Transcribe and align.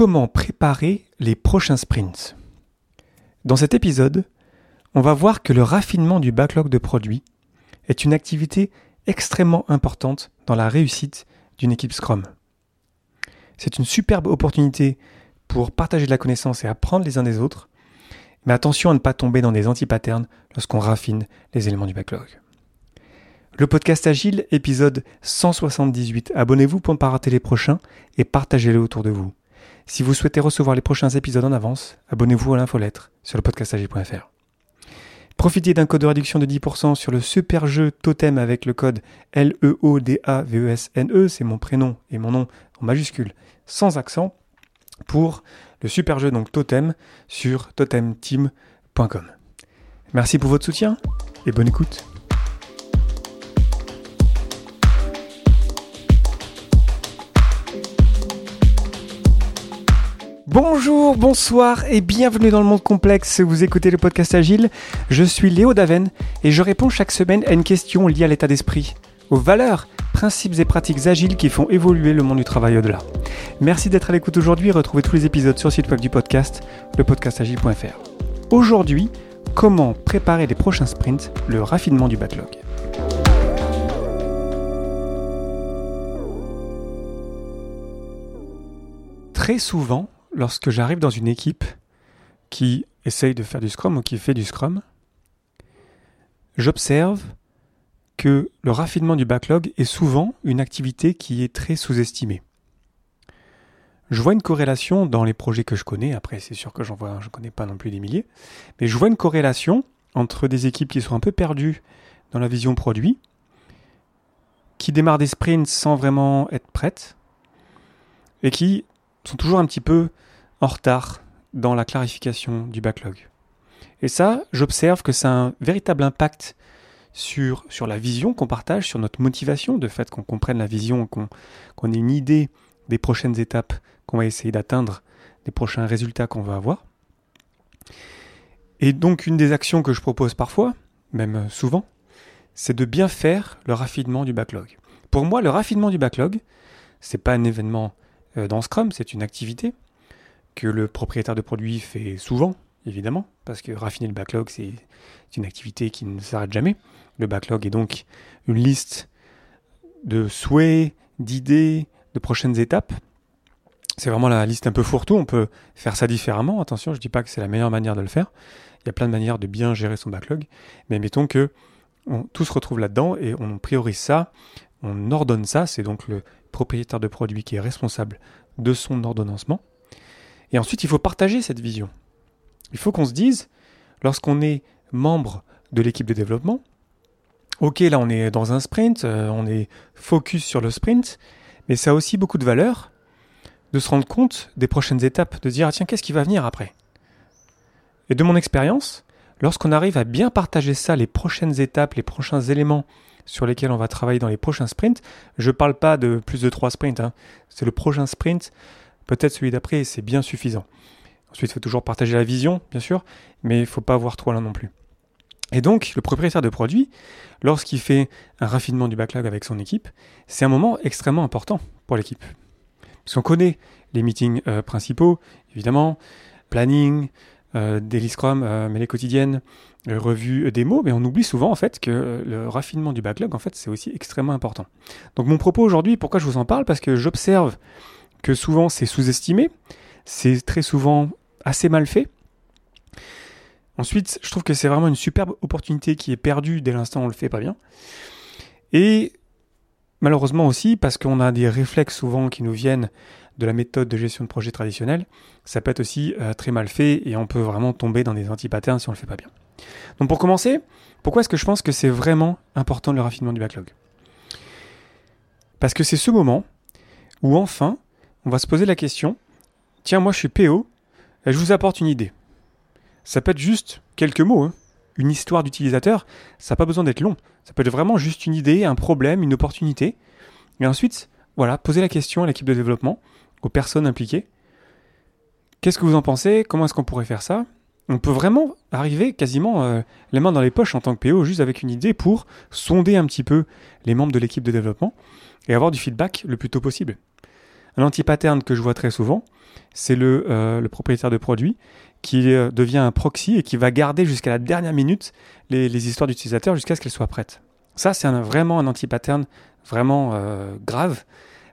comment 0.00 0.28
préparer 0.28 1.04
les 1.18 1.34
prochains 1.34 1.76
sprints. 1.76 2.34
Dans 3.44 3.56
cet 3.56 3.74
épisode, 3.74 4.24
on 4.94 5.02
va 5.02 5.12
voir 5.12 5.42
que 5.42 5.52
le 5.52 5.62
raffinement 5.62 6.20
du 6.20 6.32
backlog 6.32 6.70
de 6.70 6.78
produits 6.78 7.22
est 7.86 8.02
une 8.02 8.14
activité 8.14 8.70
extrêmement 9.06 9.66
importante 9.68 10.30
dans 10.46 10.54
la 10.54 10.70
réussite 10.70 11.26
d'une 11.58 11.70
équipe 11.70 11.92
Scrum. 11.92 12.22
C'est 13.58 13.76
une 13.76 13.84
superbe 13.84 14.26
opportunité 14.26 14.96
pour 15.48 15.70
partager 15.70 16.06
de 16.06 16.10
la 16.10 16.16
connaissance 16.16 16.64
et 16.64 16.66
apprendre 16.66 17.04
les 17.04 17.18
uns 17.18 17.22
des 17.22 17.38
autres, 17.38 17.68
mais 18.46 18.54
attention 18.54 18.88
à 18.88 18.94
ne 18.94 19.00
pas 19.00 19.12
tomber 19.12 19.42
dans 19.42 19.52
des 19.52 19.66
anti-patterns 19.66 20.28
lorsqu'on 20.54 20.78
raffine 20.78 21.26
les 21.52 21.68
éléments 21.68 21.84
du 21.84 21.92
backlog. 21.92 22.40
Le 23.58 23.66
podcast 23.66 24.06
Agile, 24.06 24.46
épisode 24.50 25.04
178. 25.20 26.32
Abonnez-vous 26.34 26.80
pour 26.80 26.94
ne 26.94 26.98
pas 26.98 27.10
rater 27.10 27.28
les 27.28 27.38
prochains 27.38 27.80
et 28.16 28.24
partagez-les 28.24 28.78
autour 28.78 29.02
de 29.02 29.10
vous. 29.10 29.34
Si 29.86 30.02
vous 30.02 30.14
souhaitez 30.14 30.40
recevoir 30.40 30.74
les 30.74 30.82
prochains 30.82 31.10
épisodes 31.10 31.44
en 31.44 31.52
avance, 31.52 31.98
abonnez-vous 32.08 32.54
à 32.54 32.56
l'infolettre 32.56 33.10
sur 33.22 33.38
le 33.38 33.42
podcastagile.fr. 33.42 34.30
Profitez 35.36 35.72
d'un 35.72 35.86
code 35.86 36.02
de 36.02 36.06
réduction 36.06 36.38
de 36.38 36.46
10% 36.46 36.94
sur 36.94 37.12
le 37.12 37.20
super 37.20 37.66
jeu 37.66 37.90
Totem 37.90 38.36
avec 38.36 38.66
le 38.66 38.74
code 38.74 39.00
L-E-O-D-A-V-E-S-N-E, 39.32 41.28
c'est 41.28 41.44
mon 41.44 41.56
prénom 41.56 41.96
et 42.10 42.18
mon 42.18 42.30
nom 42.30 42.46
en 42.80 42.84
majuscule, 42.84 43.32
sans 43.64 43.96
accent, 43.96 44.34
pour 45.06 45.42
le 45.82 45.88
super 45.88 46.18
jeu 46.18 46.30
donc 46.30 46.52
Totem 46.52 46.94
sur 47.26 47.72
totemteam.com. 47.72 49.30
Merci 50.12 50.38
pour 50.38 50.50
votre 50.50 50.66
soutien 50.66 50.96
et 51.46 51.52
bonne 51.52 51.68
écoute. 51.68 52.09
Bonjour, 60.52 61.16
bonsoir 61.16 61.84
et 61.88 62.00
bienvenue 62.00 62.50
dans 62.50 62.58
le 62.58 62.66
monde 62.66 62.82
complexe. 62.82 63.40
Vous 63.40 63.62
écoutez 63.62 63.88
le 63.88 63.98
podcast 63.98 64.34
Agile. 64.34 64.68
Je 65.08 65.22
suis 65.22 65.48
Léo 65.48 65.74
Daven 65.74 66.08
et 66.42 66.50
je 66.50 66.60
réponds 66.60 66.88
chaque 66.88 67.12
semaine 67.12 67.44
à 67.46 67.52
une 67.52 67.62
question 67.62 68.08
liée 68.08 68.24
à 68.24 68.26
l'état 68.26 68.48
d'esprit, 68.48 68.96
aux 69.30 69.36
valeurs, 69.36 69.86
principes 70.12 70.58
et 70.58 70.64
pratiques 70.64 71.06
agiles 71.06 71.36
qui 71.36 71.50
font 71.50 71.70
évoluer 71.70 72.12
le 72.12 72.24
monde 72.24 72.38
du 72.38 72.44
travail 72.44 72.76
au-delà. 72.76 72.98
Merci 73.60 73.90
d'être 73.90 74.10
à 74.10 74.12
l'écoute 74.12 74.36
aujourd'hui. 74.38 74.72
Retrouvez 74.72 75.04
tous 75.04 75.14
les 75.14 75.24
épisodes 75.24 75.56
sur 75.56 75.68
le 75.68 75.72
site 75.72 75.88
web 75.88 76.00
du 76.00 76.10
podcast, 76.10 76.62
lepodcastagile.fr. 76.98 78.50
Aujourd'hui, 78.50 79.08
comment 79.54 79.92
préparer 79.92 80.48
les 80.48 80.56
prochains 80.56 80.86
sprints, 80.86 81.30
le 81.46 81.62
raffinement 81.62 82.08
du 82.08 82.16
backlog? 82.16 82.48
Très 89.32 89.60
souvent, 89.60 90.08
lorsque 90.32 90.70
j'arrive 90.70 90.98
dans 90.98 91.10
une 91.10 91.28
équipe 91.28 91.64
qui 92.50 92.84
essaye 93.04 93.34
de 93.34 93.42
faire 93.42 93.60
du 93.60 93.68
Scrum 93.68 93.96
ou 93.96 94.02
qui 94.02 94.18
fait 94.18 94.34
du 94.34 94.44
Scrum, 94.44 94.82
j'observe 96.56 97.22
que 98.16 98.50
le 98.62 98.70
raffinement 98.70 99.16
du 99.16 99.24
backlog 99.24 99.72
est 99.78 99.84
souvent 99.84 100.34
une 100.44 100.60
activité 100.60 101.14
qui 101.14 101.42
est 101.42 101.52
très 101.52 101.76
sous-estimée. 101.76 102.42
Je 104.10 104.20
vois 104.22 104.32
une 104.32 104.42
corrélation 104.42 105.06
dans 105.06 105.24
les 105.24 105.32
projets 105.32 105.64
que 105.64 105.76
je 105.76 105.84
connais, 105.84 106.12
après 106.14 106.40
c'est 106.40 106.54
sûr 106.54 106.72
que 106.72 106.82
j'en 106.82 106.96
vois, 106.96 107.18
je 107.20 107.26
ne 107.26 107.30
connais 107.30 107.50
pas 107.50 107.64
non 107.64 107.76
plus 107.76 107.90
des 107.90 108.00
milliers, 108.00 108.26
mais 108.80 108.88
je 108.88 108.98
vois 108.98 109.08
une 109.08 109.16
corrélation 109.16 109.84
entre 110.14 110.48
des 110.48 110.66
équipes 110.66 110.90
qui 110.90 111.00
sont 111.00 111.14
un 111.14 111.20
peu 111.20 111.32
perdues 111.32 111.82
dans 112.32 112.40
la 112.40 112.48
vision 112.48 112.74
produit, 112.74 113.18
qui 114.78 114.92
démarrent 114.92 115.18
des 115.18 115.26
sprints 115.26 115.66
sans 115.66 115.94
vraiment 115.94 116.50
être 116.50 116.70
prêtes, 116.72 117.16
et 118.42 118.50
qui 118.50 118.84
toujours 119.36 119.58
un 119.58 119.66
petit 119.66 119.80
peu 119.80 120.08
en 120.60 120.66
retard 120.66 121.20
dans 121.52 121.74
la 121.74 121.84
clarification 121.84 122.66
du 122.66 122.80
backlog. 122.80 123.28
Et 124.02 124.08
ça, 124.08 124.44
j'observe 124.52 125.02
que 125.02 125.12
ça 125.12 125.30
a 125.30 125.34
un 125.34 125.54
véritable 125.60 126.02
impact 126.02 126.56
sur, 127.12 127.64
la 127.86 127.98
vision 127.98 128.34
qu'on 128.34 128.46
partage, 128.46 128.86
sur 128.86 128.98
notre 128.98 129.20
motivation, 129.20 129.78
de 129.78 129.88
fait 129.88 130.10
qu'on 130.10 130.22
comprenne 130.22 130.58
la 130.58 130.66
vision, 130.66 131.06
qu'on 131.06 131.92
ait 131.92 131.96
une 131.96 132.10
idée 132.10 132.48
des 132.88 132.98
prochaines 132.98 133.38
étapes 133.38 133.74
qu'on 134.06 134.18
va 134.18 134.26
essayer 134.26 134.52
d'atteindre, 134.52 135.02
des 135.44 135.50
prochains 135.50 135.86
résultats 135.86 136.26
qu'on 136.26 136.42
va 136.42 136.56
avoir. 136.56 136.84
Et 138.80 138.92
donc 138.92 139.26
une 139.26 139.36
des 139.36 139.52
actions 139.52 139.82
que 139.82 139.92
je 139.92 140.00
propose 140.00 140.34
parfois, 140.34 140.74
même 141.12 141.48
souvent, 141.50 141.84
c'est 142.54 142.76
de 142.76 142.84
bien 142.84 143.08
faire 143.08 143.58
le 143.66 143.74
raffinement 143.74 144.24
du 144.24 144.32
backlog. 144.32 144.78
Pour 145.10 145.24
moi, 145.24 145.42
le 145.42 145.50
raffinement 145.50 145.90
du 145.90 145.98
backlog, 145.98 146.40
c'est 147.00 147.18
pas 147.18 147.32
un 147.32 147.44
événement 147.44 147.94
dans 148.36 148.62
Scrum, 148.62 148.92
c'est 148.92 149.12
une 149.12 149.22
activité 149.22 149.72
que 150.54 150.66
le 150.66 150.88
propriétaire 150.88 151.34
de 151.34 151.40
produit 151.40 151.80
fait 151.80 152.16
souvent, 152.16 152.54
évidemment, 152.86 153.26
parce 153.44 153.62
que 153.62 153.72
raffiner 153.72 154.08
le 154.08 154.14
backlog, 154.14 154.48
c'est 154.50 154.72
une 155.36 155.44
activité 155.44 155.90
qui 155.90 156.04
ne 156.04 156.20
s'arrête 156.20 156.52
jamais. 156.52 156.76
Le 157.18 157.26
backlog 157.26 157.66
est 157.66 157.70
donc 157.70 158.04
une 158.46 158.56
liste 158.56 159.08
de 160.04 160.28
souhaits, 160.28 160.94
d'idées, 161.18 161.86
de 162.14 162.18
prochaines 162.18 162.58
étapes. 162.58 162.92
C'est 163.96 164.10
vraiment 164.10 164.28
la 164.28 164.46
liste 164.46 164.66
un 164.66 164.72
peu 164.72 164.82
fourre-tout. 164.82 165.16
On 165.16 165.26
peut 165.26 165.48
faire 165.74 165.96
ça 165.96 166.06
différemment. 166.06 166.60
Attention, 166.60 166.92
je 166.92 166.98
ne 166.98 167.00
dis 167.00 167.10
pas 167.10 167.22
que 167.22 167.28
c'est 167.28 167.40
la 167.40 167.48
meilleure 167.48 167.70
manière 167.70 167.94
de 167.94 168.00
le 168.00 168.08
faire. 168.08 168.32
Il 168.82 168.86
y 168.86 168.88
a 168.88 168.92
plein 168.92 169.06
de 169.06 169.12
manières 169.12 169.38
de 169.38 169.46
bien 169.46 169.74
gérer 169.74 169.98
son 169.98 170.08
backlog. 170.08 170.46
Mais 170.88 170.98
mettons 170.98 171.26
que 171.26 171.50
tout 172.32 172.44
se 172.46 172.52
retrouve 172.52 172.78
là-dedans 172.78 173.16
et 173.16 173.34
on 173.38 173.58
priorise 173.58 173.98
ça, 173.98 174.32
on 174.82 175.10
ordonne 175.10 175.44
ça. 175.44 175.66
C'est 175.66 175.82
donc 175.82 176.08
le 176.08 176.22
propriétaire 176.52 177.00
de 177.00 177.08
produit 177.08 177.44
qui 177.44 177.56
est 177.56 177.60
responsable 177.60 178.18
de 178.58 178.74
son 178.74 179.04
ordonnancement. 179.04 179.60
Et 180.52 180.58
ensuite, 180.58 180.82
il 180.84 180.88
faut 180.88 180.98
partager 180.98 181.42
cette 181.42 181.60
vision. 181.60 181.88
Il 182.72 182.78
faut 182.78 182.92
qu'on 182.92 183.04
se 183.04 183.12
dise, 183.12 183.48
lorsqu'on 184.02 184.40
est 184.40 184.62
membre 184.92 185.44
de 185.72 185.82
l'équipe 185.82 186.06
de 186.06 186.14
développement, 186.14 186.60
ok, 187.60 187.80
là 187.80 187.98
on 187.98 188.08
est 188.08 188.30
dans 188.30 188.52
un 188.52 188.60
sprint, 188.60 189.04
euh, 189.04 189.28
on 189.28 189.46
est 189.46 189.68
focus 189.94 190.44
sur 190.44 190.60
le 190.60 190.70
sprint, 190.70 191.18
mais 191.68 191.76
ça 191.76 191.90
a 191.90 191.94
aussi 191.94 192.16
beaucoup 192.16 192.38
de 192.38 192.44
valeur 192.44 192.90
de 193.72 193.78
se 193.78 193.88
rendre 193.88 194.06
compte 194.06 194.50
des 194.56 194.66
prochaines 194.66 195.04
étapes, 195.04 195.40
de 195.42 195.50
dire, 195.50 195.68
ah, 195.68 195.72
tiens, 195.72 195.86
qu'est-ce 195.86 196.02
qui 196.02 196.12
va 196.12 196.24
venir 196.24 196.44
après? 196.44 196.72
Et 198.08 198.16
de 198.16 198.24
mon 198.24 198.34
expérience, 198.34 199.04
lorsqu'on 199.40 199.70
arrive 199.70 199.96
à 199.96 200.02
bien 200.02 200.30
partager 200.30 200.74
ça, 200.74 200.96
les 200.96 201.06
prochaines 201.06 201.60
étapes, 201.60 201.94
les 201.94 202.02
prochains 202.02 202.40
éléments 202.40 202.84
sur 203.30 203.46
lesquels 203.46 203.70
on 203.70 203.76
va 203.76 203.88
travailler 203.88 204.18
dans 204.18 204.28
les 204.28 204.36
prochains 204.36 204.66
sprints, 204.66 205.02
je 205.38 205.48
ne 205.48 205.52
parle 205.52 205.74
pas 205.74 205.96
de 205.96 206.20
plus 206.24 206.42
de 206.42 206.48
trois 206.50 206.70
sprints, 206.70 207.00
hein. 207.00 207.12
c'est 207.48 207.64
le 207.64 207.70
prochain 207.72 208.06
sprint, 208.06 208.52
Peut-être 209.10 209.32
celui 209.32 209.50
d'après, 209.50 209.82
c'est 209.82 210.02
bien 210.02 210.22
suffisant. 210.22 210.64
Ensuite, 211.32 211.50
il 211.50 211.54
faut 211.54 211.58
toujours 211.58 211.82
partager 211.82 212.14
la 212.14 212.22
vision, 212.22 212.60
bien 212.70 212.78
sûr, 212.78 213.04
mais 213.42 213.56
il 213.56 213.62
ne 213.62 213.66
faut 213.66 213.80
pas 213.80 213.94
avoir 213.94 214.16
trop 214.16 214.32
là 214.32 214.38
non 214.38 214.52
plus. 214.52 214.70
Et 215.50 215.60
donc, 215.60 215.94
le 215.96 216.00
propriétaire 216.00 216.42
de 216.42 216.48
produit, 216.48 216.88
lorsqu'il 217.42 217.80
fait 217.80 218.08
un 218.38 218.46
raffinement 218.46 218.86
du 218.86 218.94
backlog 218.94 219.26
avec 219.26 219.44
son 219.44 219.58
équipe, 219.58 219.88
c'est 220.28 220.44
un 220.44 220.48
moment 220.48 220.78
extrêmement 220.84 221.24
important 221.24 221.58
pour 221.88 221.96
l'équipe. 221.96 222.22
Parce 223.04 223.16
qu'on 223.16 223.22
connaît 223.22 223.58
les 223.94 224.04
meetings 224.04 224.42
euh, 224.46 224.62
principaux, 224.62 225.18
évidemment, 225.56 225.98
planning, 226.48 227.08
daily 227.54 228.08
scrum, 228.08 228.42
euh, 228.42 228.68
mais 228.68 228.78
les 228.78 228.86
quotidiennes, 228.86 229.40
revue 229.88 230.50
mots, 230.64 230.82
mais 230.84 230.92
on 230.92 231.02
oublie 231.04 231.24
souvent 231.24 231.50
en 231.50 231.54
fait 231.54 231.80
que 231.80 232.22
le 232.24 232.48
raffinement 232.48 232.92
du 232.92 233.02
backlog, 233.02 233.34
en 233.34 233.38
fait, 233.38 233.54
c'est 233.56 233.70
aussi 233.70 233.90
extrêmement 233.94 234.32
important. 234.32 234.66
Donc 235.16 235.26
mon 235.26 235.38
propos 235.38 235.62
aujourd'hui, 235.62 235.96
pourquoi 235.96 236.20
je 236.20 236.26
vous 236.26 236.36
en 236.36 236.44
parle? 236.44 236.64
Parce 236.64 236.80
que 236.80 236.96
j'observe 236.96 237.56
que 238.22 238.34
souvent 238.34 238.68
c'est 238.68 238.86
sous-estimé, 238.86 239.50
c'est 240.04 240.44
très 240.44 240.62
souvent 240.62 241.08
assez 241.44 241.68
mal 241.68 241.86
fait. 241.86 242.08
Ensuite, 243.78 244.18
je 244.22 244.30
trouve 244.30 244.42
que 244.42 244.52
c'est 244.52 244.68
vraiment 244.68 244.88
une 244.88 244.96
superbe 244.96 245.32
opportunité 245.40 245.96
qui 245.96 246.12
est 246.12 246.18
perdue 246.18 246.60
dès 246.60 246.72
l'instant 246.72 247.00
où 247.00 247.04
on 247.04 247.08
le 247.08 247.14
fait 247.14 247.30
pas 247.30 247.40
bien. 247.40 247.56
Et 248.72 249.14
malheureusement 250.02 250.46
aussi, 250.46 250.76
parce 250.76 250.98
qu'on 250.98 251.20
a 251.20 251.32
des 251.32 251.48
réflexes 251.48 251.96
souvent 251.96 252.28
qui 252.28 252.42
nous 252.42 252.52
viennent 252.52 252.90
de 253.40 253.46
la 253.46 253.52
méthode 253.52 253.88
de 253.88 253.96
gestion 253.96 254.24
de 254.24 254.28
projet 254.28 254.52
traditionnelle, 254.52 255.06
ça 255.44 255.60
peut 255.60 255.70
être 255.70 255.80
aussi 255.80 256.14
euh, 256.20 256.34
très 256.34 256.52
mal 256.52 256.68
fait 256.68 257.02
et 257.08 257.16
on 257.16 257.26
peut 257.26 257.40
vraiment 257.40 257.72
tomber 257.72 258.04
dans 258.04 258.14
des 258.14 258.30
anti-patterns 258.30 258.78
si 258.78 258.88
on 258.88 258.92
le 258.92 258.96
fait 258.96 259.06
pas 259.06 259.16
bien. 259.16 259.28
Donc 259.98 260.08
pour 260.08 260.18
commencer, 260.18 260.60
pourquoi 261.02 261.20
est-ce 261.20 261.28
que 261.28 261.36
je 261.36 261.44
pense 261.44 261.62
que 261.62 261.72
c'est 261.72 261.88
vraiment 261.88 262.38
important 262.54 262.92
le 262.92 263.00
raffinement 263.00 263.32
du 263.32 263.40
backlog? 263.40 263.70
Parce 265.58 265.74
que 265.74 265.84
c'est 265.84 265.96
ce 265.96 266.10
moment 266.10 266.44
où 267.22 267.36
enfin 267.36 267.78
on 268.24 268.30
va 268.30 268.38
se 268.38 268.46
poser 268.46 268.66
la 268.66 268.76
question, 268.76 269.16
tiens, 269.82 270.00
moi 270.00 270.12
je 270.12 270.18
suis 270.18 270.28
PO, 270.28 270.66
je 271.26 271.36
vous 271.36 271.52
apporte 271.52 271.80
une 271.80 271.86
idée. 271.86 272.12
Ça 273.04 273.20
peut 273.20 273.30
être 273.32 273.38
juste 273.38 273.82
quelques 273.96 274.20
mots, 274.20 274.42
hein. 274.42 274.52
une 274.96 275.10
histoire 275.10 275.42
d'utilisateur, 275.42 276.06
ça 276.38 276.52
n'a 276.52 276.56
pas 276.56 276.66
besoin 276.66 276.84
d'être 276.84 277.00
long. 277.00 277.16
Ça 277.44 277.54
peut 277.54 277.62
être 277.62 277.70
vraiment 277.70 277.96
juste 277.96 278.26
une 278.26 278.34
idée, 278.34 278.64
un 278.64 278.74
problème, 278.74 279.22
une 279.22 279.32
opportunité. 279.32 279.96
Et 280.60 280.66
ensuite, 280.66 281.08
voilà, 281.36 281.56
poser 281.58 281.80
la 281.80 281.88
question 281.88 282.22
à 282.22 282.26
l'équipe 282.26 282.46
de 282.46 282.54
développement, 282.54 283.00
aux 283.42 283.48
personnes 283.48 283.86
impliquées. 283.86 284.26
Qu'est-ce 285.60 285.78
que 285.78 285.84
vous 285.84 285.94
en 285.94 286.02
pensez? 286.02 286.44
Comment 286.48 286.64
est-ce 286.64 286.74
qu'on 286.74 286.84
pourrait 286.84 287.04
faire 287.04 287.22
ça? 287.22 287.44
On 287.88 287.98
peut 287.98 288.10
vraiment 288.10 288.54
arriver 288.72 289.12
quasiment 289.12 289.64
euh, 289.64 289.82
les 290.12 290.20
mains 290.20 290.32
dans 290.32 290.40
les 290.40 290.50
poches 290.50 290.74
en 290.74 290.80
tant 290.80 290.94
que 290.94 291.08
PO, 291.10 291.24
juste 291.24 291.40
avec 291.40 291.62
une 291.62 291.70
idée 291.70 291.92
pour 291.92 292.26
sonder 292.50 292.96
un 292.96 293.04
petit 293.04 293.24
peu 293.24 293.44
les 293.84 293.94
membres 293.94 294.12
de 294.12 294.18
l'équipe 294.18 294.44
de 294.44 294.52
développement 294.52 294.94
et 295.48 295.54
avoir 295.54 295.70
du 295.70 295.78
feedback 295.78 296.24
le 296.26 296.36
plus 296.36 296.48
tôt 296.48 296.60
possible. 296.60 296.96
Un 297.76 297.82
anti-pattern 297.82 298.42
que 298.42 298.54
je 298.54 298.62
vois 298.62 298.74
très 298.74 298.90
souvent, 298.90 299.24
c'est 299.74 299.96
le, 299.96 300.24
euh, 300.30 300.66
propriétaire 300.68 301.10
de 301.10 301.16
produit 301.18 301.56
qui 302.00 302.32
euh, 302.32 302.50
devient 302.50 302.78
un 302.78 302.92
proxy 302.92 303.36
et 303.36 303.42
qui 303.42 303.56
va 303.56 303.70
garder 303.70 304.06
jusqu'à 304.06 304.30
la 304.30 304.38
dernière 304.38 304.72
minute 304.72 305.12
les, 305.50 305.68
les 305.68 305.88
histoires 305.88 306.06
d'utilisateurs 306.06 306.54
jusqu'à 306.54 306.76
ce 306.76 306.80
qu'elles 306.80 306.92
soient 306.92 307.08
prêtes. 307.08 307.42
Ça, 307.74 307.92
c'est 307.92 308.08
vraiment 308.08 308.60
un 308.60 308.66
anti-pattern 308.66 309.24
vraiment 309.64 310.14
grave 310.66 311.04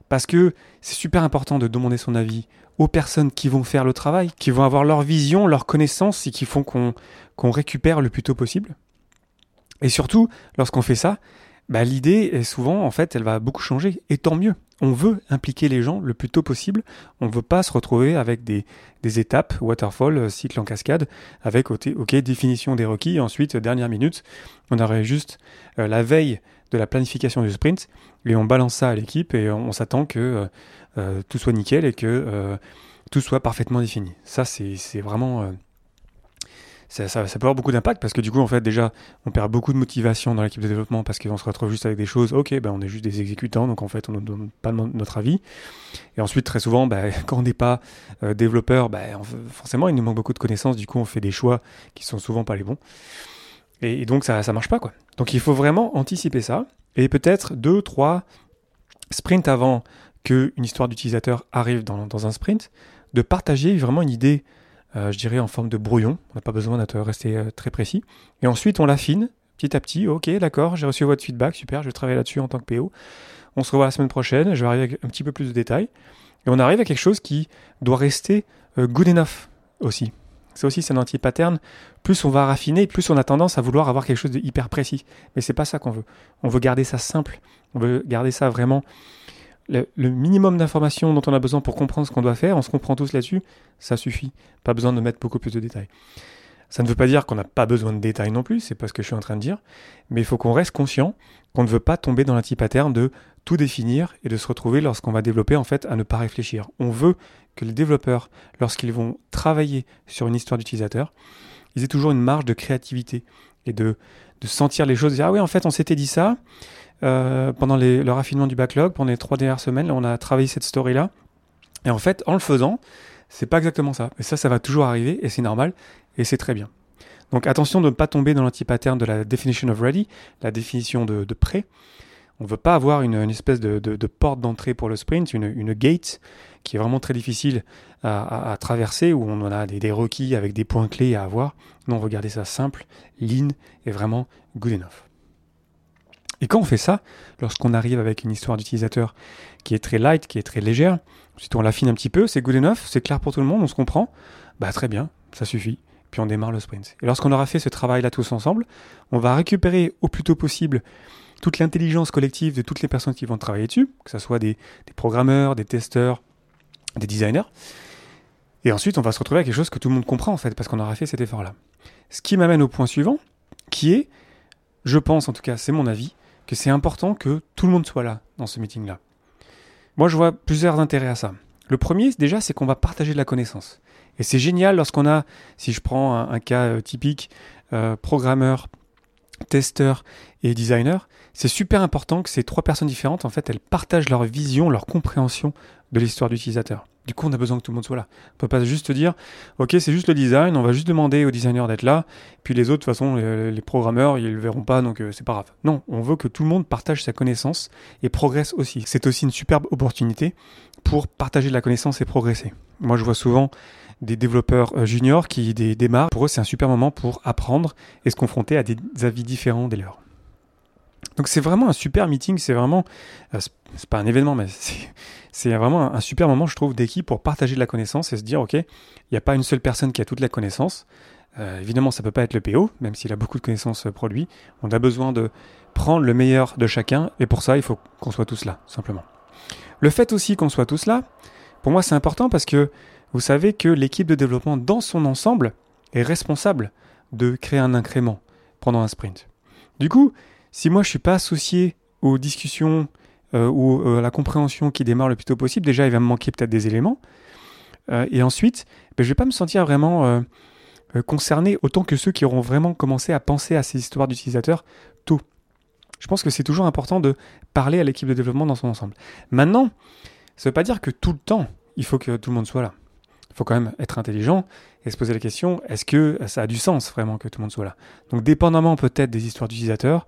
parce 0.09 0.25
que 0.25 0.53
c'est 0.81 0.95
super 0.95 1.23
important 1.23 1.59
de 1.59 1.67
demander 1.67 1.97
son 1.97 2.15
avis 2.15 2.47
aux 2.77 2.87
personnes 2.87 3.31
qui 3.31 3.49
vont 3.49 3.63
faire 3.63 3.83
le 3.83 3.93
travail, 3.93 4.29
qui 4.37 4.51
vont 4.51 4.63
avoir 4.63 4.83
leur 4.83 5.01
vision, 5.01 5.47
leur 5.47 5.65
connaissance 5.65 6.27
et 6.27 6.31
qui 6.31 6.45
font 6.45 6.63
qu'on 6.63 7.51
récupère 7.51 8.01
le 8.01 8.09
plus 8.09 8.23
tôt 8.23 8.35
possible. 8.35 8.75
Et 9.81 9.89
surtout, 9.89 10.29
lorsqu'on 10.57 10.81
fait 10.81 10.95
ça, 10.95 11.17
bah, 11.69 11.83
l'idée 11.83 12.29
est 12.31 12.43
souvent, 12.43 12.83
en 12.85 12.91
fait, 12.91 13.15
elle 13.15 13.23
va 13.23 13.39
beaucoup 13.39 13.61
changer, 13.61 14.01
et 14.09 14.17
tant 14.17 14.35
mieux. 14.35 14.55
On 14.79 14.91
veut 14.91 15.21
impliquer 15.29 15.69
les 15.69 15.81
gens 15.81 15.99
le 15.99 16.13
plus 16.13 16.29
tôt 16.29 16.43
possible. 16.43 16.83
On 17.19 17.25
ne 17.25 17.31
veut 17.31 17.41
pas 17.41 17.63
se 17.63 17.73
retrouver 17.73 18.15
avec 18.15 18.43
des, 18.43 18.63
étapes, 19.03 19.55
waterfall, 19.59 20.17
euh, 20.17 20.29
cycle 20.29 20.59
en 20.59 20.63
cascade, 20.63 21.07
avec 21.41 21.71
ok, 21.71 22.15
définition 22.15 22.75
des 22.75 22.85
requis, 22.85 23.19
ensuite, 23.19 23.57
dernière 23.57 23.89
minute, 23.89 24.23
on 24.69 24.79
aurait 24.79 25.03
juste 25.03 25.39
euh, 25.79 25.87
la 25.87 26.03
veille 26.03 26.39
de 26.71 26.77
la 26.77 26.87
planification 26.87 27.41
du 27.41 27.51
sprint, 27.51 27.87
et 28.25 28.35
on 28.35 28.45
balance 28.45 28.75
ça 28.75 28.89
à 28.89 28.95
l'équipe, 28.95 29.33
et 29.33 29.49
on, 29.51 29.71
s'attend 29.71 30.05
que 30.05 30.19
euh, 30.19 30.45
euh, 30.97 31.21
tout 31.29 31.37
soit 31.37 31.53
nickel 31.53 31.85
et 31.85 31.93
que 31.93 32.05
euh, 32.07 32.57
tout 33.11 33.21
soit 33.21 33.39
parfaitement 33.39 33.79
défini. 33.79 34.13
Ça, 34.23 34.45
c'est 34.45 35.01
vraiment 35.01 35.53
ça, 36.89 37.09
ça, 37.09 37.23
peut 37.23 37.45
avoir 37.45 37.55
beaucoup 37.55 37.71
d'impact 37.73 38.01
parce 38.01 38.13
que 38.13 38.21
du 38.21 38.31
coup, 38.31 38.39
en 38.39 38.47
fait, 38.47 38.61
déjà, 38.61 38.93
on 39.25 39.31
perd 39.31 39.51
beaucoup 39.51 39.73
de 39.73 39.77
motivation 39.77 40.35
dans 40.35 40.43
l'équipe 40.43 40.61
de 40.61 40.67
développement 40.67 41.03
parce 41.03 41.19
qu'on 41.19 41.37
se 41.37 41.43
retrouve 41.43 41.69
juste 41.69 41.85
avec 41.85 41.97
des 41.97 42.05
choses, 42.05 42.31
ok, 42.33 42.57
ben, 42.61 42.71
on 42.71 42.81
est 42.81 42.87
juste 42.87 43.03
des 43.03 43.19
exécutants, 43.21 43.67
donc 43.67 43.81
en 43.81 43.89
fait, 43.89 44.07
on 44.09 44.13
ne 44.13 44.19
donne 44.19 44.49
pas 44.61 44.71
notre 44.71 45.17
avis. 45.17 45.41
Et 46.17 46.21
ensuite, 46.21 46.45
très 46.45 46.59
souvent, 46.59 46.87
ben, 46.87 47.13
quand 47.25 47.37
on 47.37 47.41
n'est 47.43 47.53
pas 47.53 47.81
développeur, 48.35 48.89
ben, 48.89 49.19
forcément, 49.51 49.89
il 49.89 49.95
nous 49.95 50.03
manque 50.03 50.15
beaucoup 50.15 50.33
de 50.33 50.39
connaissances, 50.39 50.75
du 50.75 50.87
coup, 50.87 50.99
on 50.99 51.05
fait 51.05 51.21
des 51.21 51.31
choix 51.31 51.61
qui 51.93 52.05
sont 52.05 52.19
souvent 52.19 52.43
pas 52.43 52.55
les 52.55 52.63
bons. 52.63 52.77
Et, 53.81 54.05
donc, 54.05 54.23
ça 54.23 54.41
ne 54.41 54.51
marche 54.51 54.69
pas, 54.69 54.79
quoi. 54.79 54.91
Donc, 55.17 55.33
il 55.33 55.39
faut 55.39 55.53
vraiment 55.53 55.97
anticiper 55.97 56.41
ça 56.41 56.65
et 56.95 57.09
peut-être 57.09 57.55
deux, 57.55 57.81
trois 57.81 58.23
sprints 59.11 59.47
avant 59.47 59.83
qu'une 60.23 60.51
histoire 60.63 60.89
d'utilisateur 60.89 61.45
arrive 61.51 61.83
dans, 61.83 62.07
dans 62.07 62.27
un 62.27 62.31
sprint, 62.31 62.71
de 63.13 63.21
partager 63.21 63.77
vraiment 63.77 64.01
une 64.01 64.09
idée 64.09 64.43
euh, 64.95 65.11
je 65.11 65.17
dirais 65.17 65.39
en 65.39 65.47
forme 65.47 65.69
de 65.69 65.77
brouillon. 65.77 66.17
On 66.31 66.35
n'a 66.35 66.41
pas 66.41 66.51
besoin 66.51 66.77
d'être 66.77 66.99
resté 66.99 67.35
euh, 67.35 67.51
très 67.51 67.69
précis. 67.69 68.03
Et 68.41 68.47
ensuite, 68.47 68.79
on 68.79 68.85
l'affine 68.85 69.29
petit 69.57 69.75
à 69.75 69.79
petit. 69.79 70.07
Ok, 70.07 70.29
d'accord, 70.29 70.75
j'ai 70.75 70.85
reçu 70.85 71.03
votre 71.03 71.23
feedback, 71.23 71.55
super, 71.55 71.81
je 71.81 71.89
vais 71.89 71.93
travailler 71.93 72.15
là-dessus 72.15 72.39
en 72.39 72.47
tant 72.47 72.59
que 72.59 72.75
PO. 72.75 72.91
On 73.55 73.63
se 73.63 73.71
revoit 73.71 73.85
la 73.85 73.91
semaine 73.91 74.07
prochaine, 74.07 74.53
je 74.53 74.61
vais 74.61 74.67
arriver 74.67 74.83
avec 74.83 75.03
un 75.03 75.07
petit 75.07 75.23
peu 75.23 75.31
plus 75.31 75.47
de 75.47 75.51
détails. 75.51 75.89
Et 76.45 76.49
on 76.49 76.59
arrive 76.59 76.79
à 76.79 76.85
quelque 76.85 76.99
chose 76.99 77.19
qui 77.19 77.47
doit 77.81 77.97
rester 77.97 78.45
euh, 78.77 78.87
good 78.87 79.07
enough 79.07 79.49
aussi. 79.79 80.11
C'est 80.57 80.65
aussi 80.65 80.83
un 80.89 80.97
anti-pattern. 80.97 81.59
Plus 82.01 82.25
on 82.25 82.29
va 82.29 82.45
raffiner, 82.47 82.87
plus 82.87 83.09
on 83.11 83.17
a 83.17 83.23
tendance 83.23 83.57
à 83.57 83.61
vouloir 83.61 83.89
avoir 83.89 84.05
quelque 84.05 84.17
chose 84.17 84.31
de 84.31 84.39
hyper 84.39 84.69
précis. 84.69 85.05
Mais 85.35 85.41
c'est 85.43 85.53
pas 85.53 85.65
ça 85.65 85.77
qu'on 85.77 85.91
veut. 85.91 86.03
On 86.41 86.49
veut 86.49 86.59
garder 86.59 86.83
ça 86.83 86.97
simple. 86.97 87.39
On 87.75 87.79
veut 87.79 88.03
garder 88.07 88.31
ça 88.31 88.49
vraiment 88.49 88.83
le, 89.69 89.85
minimum 90.09 90.57
d'informations 90.57 91.13
dont 91.13 91.21
on 91.27 91.33
a 91.33 91.39
besoin 91.39 91.61
pour 91.61 91.75
comprendre 91.75 92.07
ce 92.07 92.11
qu'on 92.11 92.21
doit 92.21 92.35
faire, 92.35 92.57
on 92.57 92.61
se 92.61 92.69
comprend 92.69 92.95
tous 92.95 93.13
là-dessus, 93.13 93.41
ça 93.77 93.97
suffit. 93.97 94.31
Pas 94.63 94.73
besoin 94.73 94.93
de 94.93 95.01
mettre 95.01 95.19
beaucoup 95.19 95.39
plus 95.39 95.51
de 95.51 95.59
détails. 95.59 95.87
Ça 96.69 96.83
ne 96.83 96.87
veut 96.87 96.95
pas 96.95 97.07
dire 97.07 97.25
qu'on 97.25 97.35
n'a 97.35 97.43
pas 97.43 97.65
besoin 97.65 97.93
de 97.93 97.99
détails 97.99 98.31
non 98.31 98.43
plus, 98.43 98.59
c'est 98.59 98.75
pas 98.75 98.87
ce 98.87 98.93
que 98.93 99.01
je 99.01 99.07
suis 99.07 99.15
en 99.15 99.19
train 99.19 99.35
de 99.35 99.41
dire, 99.41 99.57
mais 100.09 100.21
il 100.21 100.25
faut 100.25 100.37
qu'on 100.37 100.53
reste 100.53 100.71
conscient 100.71 101.15
qu'on 101.53 101.63
ne 101.63 101.69
veut 101.69 101.79
pas 101.79 101.97
tomber 101.97 102.23
dans 102.23 102.35
l'anti-pattern 102.35 102.91
de 102.93 103.11
tout 103.45 103.57
définir 103.57 104.13
et 104.23 104.29
de 104.29 104.37
se 104.37 104.47
retrouver 104.47 104.81
lorsqu'on 104.81 105.11
va 105.11 105.21
développer 105.21 105.55
en 105.55 105.63
fait 105.63 105.85
à 105.85 105.95
ne 105.95 106.03
pas 106.03 106.17
réfléchir. 106.17 106.67
On 106.79 106.89
veut 106.89 107.15
que 107.55 107.65
les 107.65 107.71
développeurs, 107.71 108.29
lorsqu'ils 108.59 108.91
vont 108.91 109.17
travailler 109.31 109.85
sur 110.05 110.27
une 110.27 110.35
histoire 110.35 110.57
d'utilisateur, 110.57 111.13
ils 111.75 111.83
aient 111.83 111.87
toujours 111.87 112.11
une 112.11 112.21
marge 112.21 112.45
de 112.45 112.53
créativité 112.53 113.23
et 113.65 113.73
de, 113.73 113.95
de 114.41 114.47
sentir 114.47 114.85
les 114.85 114.95
choses, 114.95 115.15
dire 115.15 115.27
ah 115.27 115.31
oui 115.31 115.39
en 115.39 115.47
fait 115.47 115.65
on 115.65 115.71
s'était 115.71 115.95
dit 115.95 116.07
ça, 116.07 116.37
euh, 117.03 117.53
pendant 117.53 117.77
le 117.77 118.09
raffinement 118.09 118.47
du 118.47 118.55
backlog, 118.55 118.93
pendant 118.93 119.11
les 119.11 119.17
trois 119.17 119.37
dernières 119.37 119.59
semaines, 119.59 119.91
on 119.91 120.03
a 120.03 120.17
travaillé 120.17 120.47
cette 120.47 120.63
story-là. 120.63 121.11
Et 121.85 121.89
en 121.89 121.99
fait, 121.99 122.23
en 122.25 122.33
le 122.33 122.39
faisant, 122.39 122.79
c'est 123.29 123.45
pas 123.45 123.57
exactement 123.57 123.93
ça. 123.93 124.09
Et 124.19 124.23
ça, 124.23 124.35
ça 124.35 124.49
va 124.49 124.59
toujours 124.59 124.85
arriver, 124.85 125.19
et 125.23 125.29
c'est 125.29 125.41
normal, 125.41 125.73
et 126.17 126.23
c'est 126.23 126.37
très 126.37 126.53
bien. 126.53 126.69
Donc 127.31 127.47
attention 127.47 127.81
de 127.81 127.89
ne 127.89 127.93
pas 127.93 128.07
tomber 128.07 128.33
dans 128.33 128.43
l'anti-pattern 128.43 128.97
de 128.97 129.05
la 129.05 129.23
definition 129.23 129.67
of 129.69 129.79
ready, 129.79 130.07
la 130.41 130.51
définition 130.51 131.05
de, 131.05 131.23
de 131.23 131.33
prêt. 131.33 131.65
On 132.39 132.43
ne 132.43 132.49
veut 132.49 132.57
pas 132.57 132.75
avoir 132.75 133.01
une, 133.01 133.15
espèce 133.29 133.59
de, 133.59 134.07
porte 134.07 134.39
d'entrée 134.39 134.75
pour 134.75 134.89
le 134.89 134.95
sprint, 134.95 135.33
une, 135.33 135.73
gate 135.73 136.21
qui 136.63 136.75
est 136.75 136.79
vraiment 136.79 136.99
très 136.99 137.13
difficile 137.13 137.63
à, 138.03 138.55
traverser, 138.59 139.11
où 139.11 139.23
on 139.23 139.43
a 139.51 139.65
des, 139.65 139.79
des, 139.79 139.91
requis 139.91 140.35
avec 140.35 140.53
des 140.53 140.63
points 140.63 140.87
clés 140.87 141.15
à 141.15 141.23
avoir. 141.23 141.55
Non, 141.87 141.99
regardez 141.99 142.29
ça 142.29 142.45
simple, 142.45 142.85
lean 143.19 143.47
et 143.87 143.91
vraiment 143.91 144.27
good 144.55 144.73
enough. 144.73 145.07
Et 146.41 146.47
quand 146.47 146.59
on 146.59 146.63
fait 146.63 146.77
ça, 146.77 147.01
lorsqu'on 147.41 147.73
arrive 147.73 147.99
avec 147.99 148.23
une 148.23 148.31
histoire 148.31 148.57
d'utilisateur 148.57 149.15
qui 149.63 149.73
est 149.73 149.79
très 149.79 149.97
light, 149.97 150.27
qui 150.27 150.37
est 150.37 150.43
très 150.43 150.61
légère, 150.61 150.99
si 151.37 151.49
on 151.55 151.61
l'affine 151.61 151.89
un 151.89 151.95
petit 151.95 152.09
peu, 152.09 152.27
c'est 152.27 152.41
good 152.41 152.55
enough, 152.55 152.77
c'est 152.85 153.01
clair 153.01 153.19
pour 153.19 153.33
tout 153.33 153.39
le 153.39 153.47
monde, 153.47 153.63
on 153.63 153.67
se 153.67 153.75
comprend, 153.75 154.11
bah 154.59 154.71
très 154.71 154.87
bien, 154.87 155.09
ça 155.31 155.45
suffit. 155.45 155.79
Puis 156.11 156.21
on 156.21 156.25
démarre 156.25 156.51
le 156.51 156.59
sprint. 156.59 156.95
Et 157.01 157.05
lorsqu'on 157.05 157.31
aura 157.31 157.45
fait 157.45 157.59
ce 157.59 157.69
travail-là 157.69 158.09
tous 158.09 158.31
ensemble, 158.31 158.65
on 159.11 159.19
va 159.19 159.35
récupérer 159.35 159.93
au 160.01 160.07
plus 160.07 160.23
tôt 160.23 160.35
possible 160.35 160.81
toute 161.41 161.59
l'intelligence 161.59 162.11
collective 162.11 162.55
de 162.55 162.61
toutes 162.61 162.81
les 162.81 162.87
personnes 162.87 163.13
qui 163.13 163.25
vont 163.25 163.37
travailler 163.37 163.67
dessus, 163.67 163.89
que 164.03 164.11
ce 164.11 164.19
soit 164.19 164.39
des, 164.39 164.57
des 164.85 164.93
programmeurs, 164.95 165.55
des 165.55 165.65
testeurs, 165.65 166.21
des 166.95 167.07
designers. 167.07 167.43
Et 168.63 168.71
ensuite, 168.71 168.97
on 168.97 169.01
va 169.01 169.11
se 169.11 169.19
retrouver 169.19 169.39
avec 169.39 169.45
quelque 169.47 169.55
chose 169.55 169.69
que 169.69 169.79
tout 169.79 169.89
le 169.89 169.95
monde 169.95 170.05
comprend 170.05 170.33
en 170.33 170.37
fait, 170.37 170.55
parce 170.55 170.67
qu'on 170.67 170.79
aura 170.79 170.95
fait 170.95 171.05
cet 171.05 171.21
effort-là. 171.21 171.53
Ce 172.09 172.21
qui 172.21 172.37
m'amène 172.37 172.61
au 172.61 172.67
point 172.67 172.87
suivant, 172.87 173.19
qui 173.69 173.93
est, 173.93 174.09
je 174.85 174.97
pense 174.97 175.29
en 175.29 175.33
tout 175.33 175.41
cas, 175.41 175.57
c'est 175.57 175.71
mon 175.71 175.87
avis, 175.87 176.15
que 176.47 176.55
c'est 176.55 176.69
important 176.69 177.13
que 177.13 177.41
tout 177.55 177.67
le 177.67 177.73
monde 177.73 177.85
soit 177.85 178.03
là 178.03 178.21
dans 178.37 178.47
ce 178.47 178.59
meeting-là. 178.59 178.99
Moi, 179.97 180.07
je 180.07 180.15
vois 180.15 180.31
plusieurs 180.31 180.79
intérêts 180.79 181.07
à 181.07 181.15
ça. 181.15 181.33
Le 181.69 181.77
premier, 181.77 182.11
déjà, 182.17 182.39
c'est 182.39 182.53
qu'on 182.53 182.65
va 182.65 182.75
partager 182.75 183.11
de 183.13 183.17
la 183.17 183.25
connaissance. 183.25 183.81
Et 184.19 184.23
c'est 184.23 184.39
génial 184.39 184.75
lorsqu'on 184.75 185.07
a, 185.07 185.25
si 185.57 185.73
je 185.73 185.81
prends 185.81 186.17
un, 186.17 186.39
cas 186.39 186.65
euh, 186.65 186.81
typique, 186.81 187.29
euh, 187.73 187.95
programmeur, 187.95 188.67
testeur 189.49 190.03
et 190.43 190.53
designer, 190.53 191.07
c'est 191.33 191.47
super 191.47 191.81
important 191.81 192.23
que 192.23 192.29
ces 192.29 192.43
trois 192.43 192.63
personnes 192.63 192.87
différentes, 192.87 193.25
en 193.25 193.29
fait, 193.29 193.49
elles 193.49 193.59
partagent 193.59 194.09
leur 194.09 194.23
vision, 194.23 194.69
leur 194.69 194.85
compréhension 194.85 195.53
de 195.91 195.99
l'histoire 195.99 196.29
d'utilisateur. 196.29 196.87
Du 197.07 197.13
coup, 197.13 197.25
on 197.25 197.31
a 197.31 197.37
besoin 197.37 197.57
que 197.57 197.63
tout 197.63 197.71
le 197.71 197.75
monde 197.75 197.85
soit 197.85 197.95
là. 197.95 198.07
On 198.33 198.37
peut 198.37 198.49
pas 198.49 198.63
juste 198.65 198.91
dire, 198.91 199.13
ok, 199.59 199.77
c'est 199.79 199.93
juste 199.93 200.09
le 200.09 200.13
design, 200.13 200.57
on 200.57 200.61
va 200.61 200.73
juste 200.73 200.87
demander 200.87 201.23
aux 201.23 201.31
designers 201.31 201.65
d'être 201.67 201.83
là, 201.83 202.05
puis 202.43 202.53
les 202.53 202.69
autres, 202.69 202.79
de 202.79 202.91
toute 202.91 202.93
façon, 202.93 203.15
les, 203.15 203.61
programmeurs, 203.61 204.17
ils 204.17 204.33
le 204.33 204.39
verront 204.39 204.63
pas, 204.63 204.81
donc 204.81 204.99
euh, 204.99 205.13
c'est 205.13 205.23
pas 205.23 205.31
grave. 205.31 205.53
Non, 205.63 205.83
on 205.87 206.01
veut 206.01 206.17
que 206.17 206.27
tout 206.27 206.43
le 206.43 206.49
monde 206.49 206.67
partage 206.67 207.03
sa 207.03 207.13
connaissance 207.13 207.69
et 208.03 208.09
progresse 208.09 208.53
aussi. 208.55 208.83
C'est 208.85 209.07
aussi 209.07 209.23
une 209.23 209.31
superbe 209.31 209.67
opportunité 209.71 210.35
pour 210.83 211.07
partager 211.07 211.47
de 211.47 211.53
la 211.53 211.61
connaissance 211.61 212.01
et 212.01 212.05
progresser. 212.05 212.53
Moi, 212.81 212.97
je 212.97 213.05
vois 213.05 213.15
souvent 213.15 213.51
des 214.01 214.15
développeurs 214.15 214.73
euh, 214.75 214.85
juniors 214.85 215.27
qui 215.27 215.53
démarrent. 215.53 216.09
Pour 216.09 216.25
eux, 216.25 216.27
c'est 216.27 216.41
un 216.41 216.45
super 216.45 216.69
moment 216.69 216.91
pour 216.91 217.21
apprendre 217.23 217.75
et 218.05 218.09
se 218.09 218.15
confronter 218.15 218.57
à 218.57 218.63
des 218.63 218.77
avis 219.03 219.23
différents 219.23 219.67
des 219.67 219.77
leurs. 219.77 219.99
Donc 221.15 221.27
c'est 221.27 221.41
vraiment 221.41 221.67
un 221.67 221.73
super 221.73 222.07
meeting, 222.07 222.37
c'est 222.37 222.53
vraiment, 222.53 222.85
euh, 223.33 223.39
c'est 223.75 223.89
pas 223.89 223.99
un 223.99 224.05
événement, 224.05 224.35
mais 224.35 224.45
c'est 225.31 225.55
vraiment 225.55 225.93
un, 225.93 225.99
super 225.99 226.27
moment, 226.27 226.45
je 226.45 226.55
trouve, 226.55 226.75
d'équipe 226.75 227.05
pour 227.05 227.21
partager 227.21 227.55
de 227.55 227.59
la 227.59 227.65
connaissance 227.65 228.13
et 228.13 228.17
se 228.17 228.23
dire, 228.23 228.39
ok, 228.39 228.53
il 228.53 228.65
n'y 229.11 229.17
a 229.17 229.21
pas 229.21 229.35
une 229.35 229.43
seule 229.43 229.59
personne 229.59 229.91
qui 229.91 230.01
a 230.01 230.05
toute 230.05 230.19
la 230.19 230.29
connaissance. 230.29 230.85
Euh, 231.39 231.59
évidemment, 231.59 231.91
ça 231.91 232.03
peut 232.03 232.11
pas 232.11 232.23
être 232.23 232.33
le 232.33 232.41
PO, 232.41 232.69
même 232.81 232.95
s'il 232.95 233.11
a 233.13 233.15
beaucoup 233.15 233.37
de 233.37 233.43
connaissances 233.43 233.87
euh, 233.87 233.91
produits. 233.91 234.27
On 234.63 234.69
a 234.71 234.79
besoin 234.79 235.11
de 235.11 235.29
prendre 235.73 236.05
le 236.05 236.13
meilleur 236.13 236.55
de 236.57 236.67
chacun, 236.67 237.09
et 237.19 237.25
pour 237.25 237.41
ça, 237.41 237.57
il 237.57 237.63
faut 237.63 237.77
qu'on 237.99 238.11
soit 238.11 238.25
tous 238.25 238.45
là, 238.45 238.59
simplement. 238.67 239.03
Le 239.79 239.89
fait 239.89 240.13
aussi 240.13 240.35
qu'on 240.35 240.49
soit 240.49 240.65
tous 240.65 240.85
là, 240.85 241.03
pour 241.61 241.71
moi, 241.71 241.81
c'est 241.81 241.95
important 241.95 242.29
parce 242.29 242.45
que 242.45 242.71
vous 243.13 243.19
savez 243.19 243.53
que 243.53 243.69
l'équipe 243.69 244.07
de 244.07 244.15
développement 244.15 244.57
dans 244.57 244.81
son 244.81 245.05
ensemble 245.05 245.53
est 245.93 246.01
responsable 246.01 246.71
de 247.11 247.35
créer 247.35 247.59
un 247.59 247.73
incrément 247.73 248.19
pendant 248.59 248.81
un 248.81 248.87
sprint. 248.87 249.27
Du 249.79 249.89
coup, 249.89 250.13
si 250.51 250.69
moi 250.69 250.83
je 250.83 250.89
suis 250.89 250.99
pas 250.99 251.15
associé 251.15 251.75
aux 252.01 252.17
discussions 252.17 252.87
euh, 253.33 253.47
ou 253.47 253.81
euh, 253.81 253.99
à 253.99 254.01
la 254.01 254.11
compréhension 254.11 254.71
qui 254.71 254.83
démarre 254.83 255.09
le 255.09 255.15
plus 255.15 255.25
tôt 255.25 255.35
possible, 255.35 255.65
déjà 255.65 255.85
il 255.85 255.91
va 255.91 255.99
me 255.99 256.05
manquer 256.05 256.31
peut-être 256.31 256.49
des 256.49 256.67
éléments. 256.67 256.99
Euh, 257.89 258.05
et 258.11 258.23
ensuite, 258.23 258.65
ben, 258.97 259.03
je 259.03 259.09
vais 259.09 259.15
pas 259.15 259.25
me 259.25 259.31
sentir 259.31 259.65
vraiment 259.65 260.23
concerné 261.05 261.57
autant 261.61 261.83
que 261.83 261.95
ceux 261.95 262.11
qui 262.11 262.25
auront 262.25 262.41
vraiment 262.41 262.73
commencé 262.73 263.13
à 263.13 263.19
penser 263.19 263.55
à 263.55 263.63
ces 263.63 263.77
histoires 263.77 264.07
d'utilisateurs 264.07 264.65
tôt. 265.05 265.21
Je 265.99 266.07
pense 266.07 266.23
que 266.23 266.29
c'est 266.29 266.43
toujours 266.43 266.65
important 266.65 266.99
de 266.99 267.15
parler 267.53 267.79
à 267.79 267.83
l'équipe 267.83 268.07
de 268.07 268.13
développement 268.13 268.45
dans 268.45 268.55
son 268.55 268.67
ensemble. 268.67 268.93
Maintenant, 269.31 269.69
ça 270.37 270.47
ne 270.47 270.51
veut 270.51 270.53
pas 270.53 270.63
dire 270.63 270.81
que 270.81 270.91
tout 270.91 271.11
le 271.11 271.17
temps, 271.17 271.47
il 271.75 271.85
faut 271.85 271.97
que 271.97 272.15
tout 272.17 272.29
le 272.29 272.35
monde 272.35 272.47
soit 272.47 272.61
là. 272.61 272.73
Faut 273.37 273.43
quand 273.43 273.53
même 273.53 273.73
être 273.77 273.99
intelligent 273.99 274.47
et 274.83 274.89
se 274.89 274.97
poser 274.97 275.13
la 275.13 275.19
question, 275.19 275.61
est-ce 275.67 275.85
que 275.85 276.17
ça 276.25 276.41
a 276.41 276.47
du 276.47 276.57
sens 276.57 276.91
vraiment 276.91 277.19
que 277.19 277.27
tout 277.27 277.39
le 277.39 277.43
monde 277.43 277.51
soit 277.51 277.65
là? 277.65 277.75
Donc 278.09 278.23
dépendamment 278.23 278.75
peut-être 278.75 279.11
des 279.11 279.27
histoires 279.27 279.47
d'utilisateurs, 279.47 280.07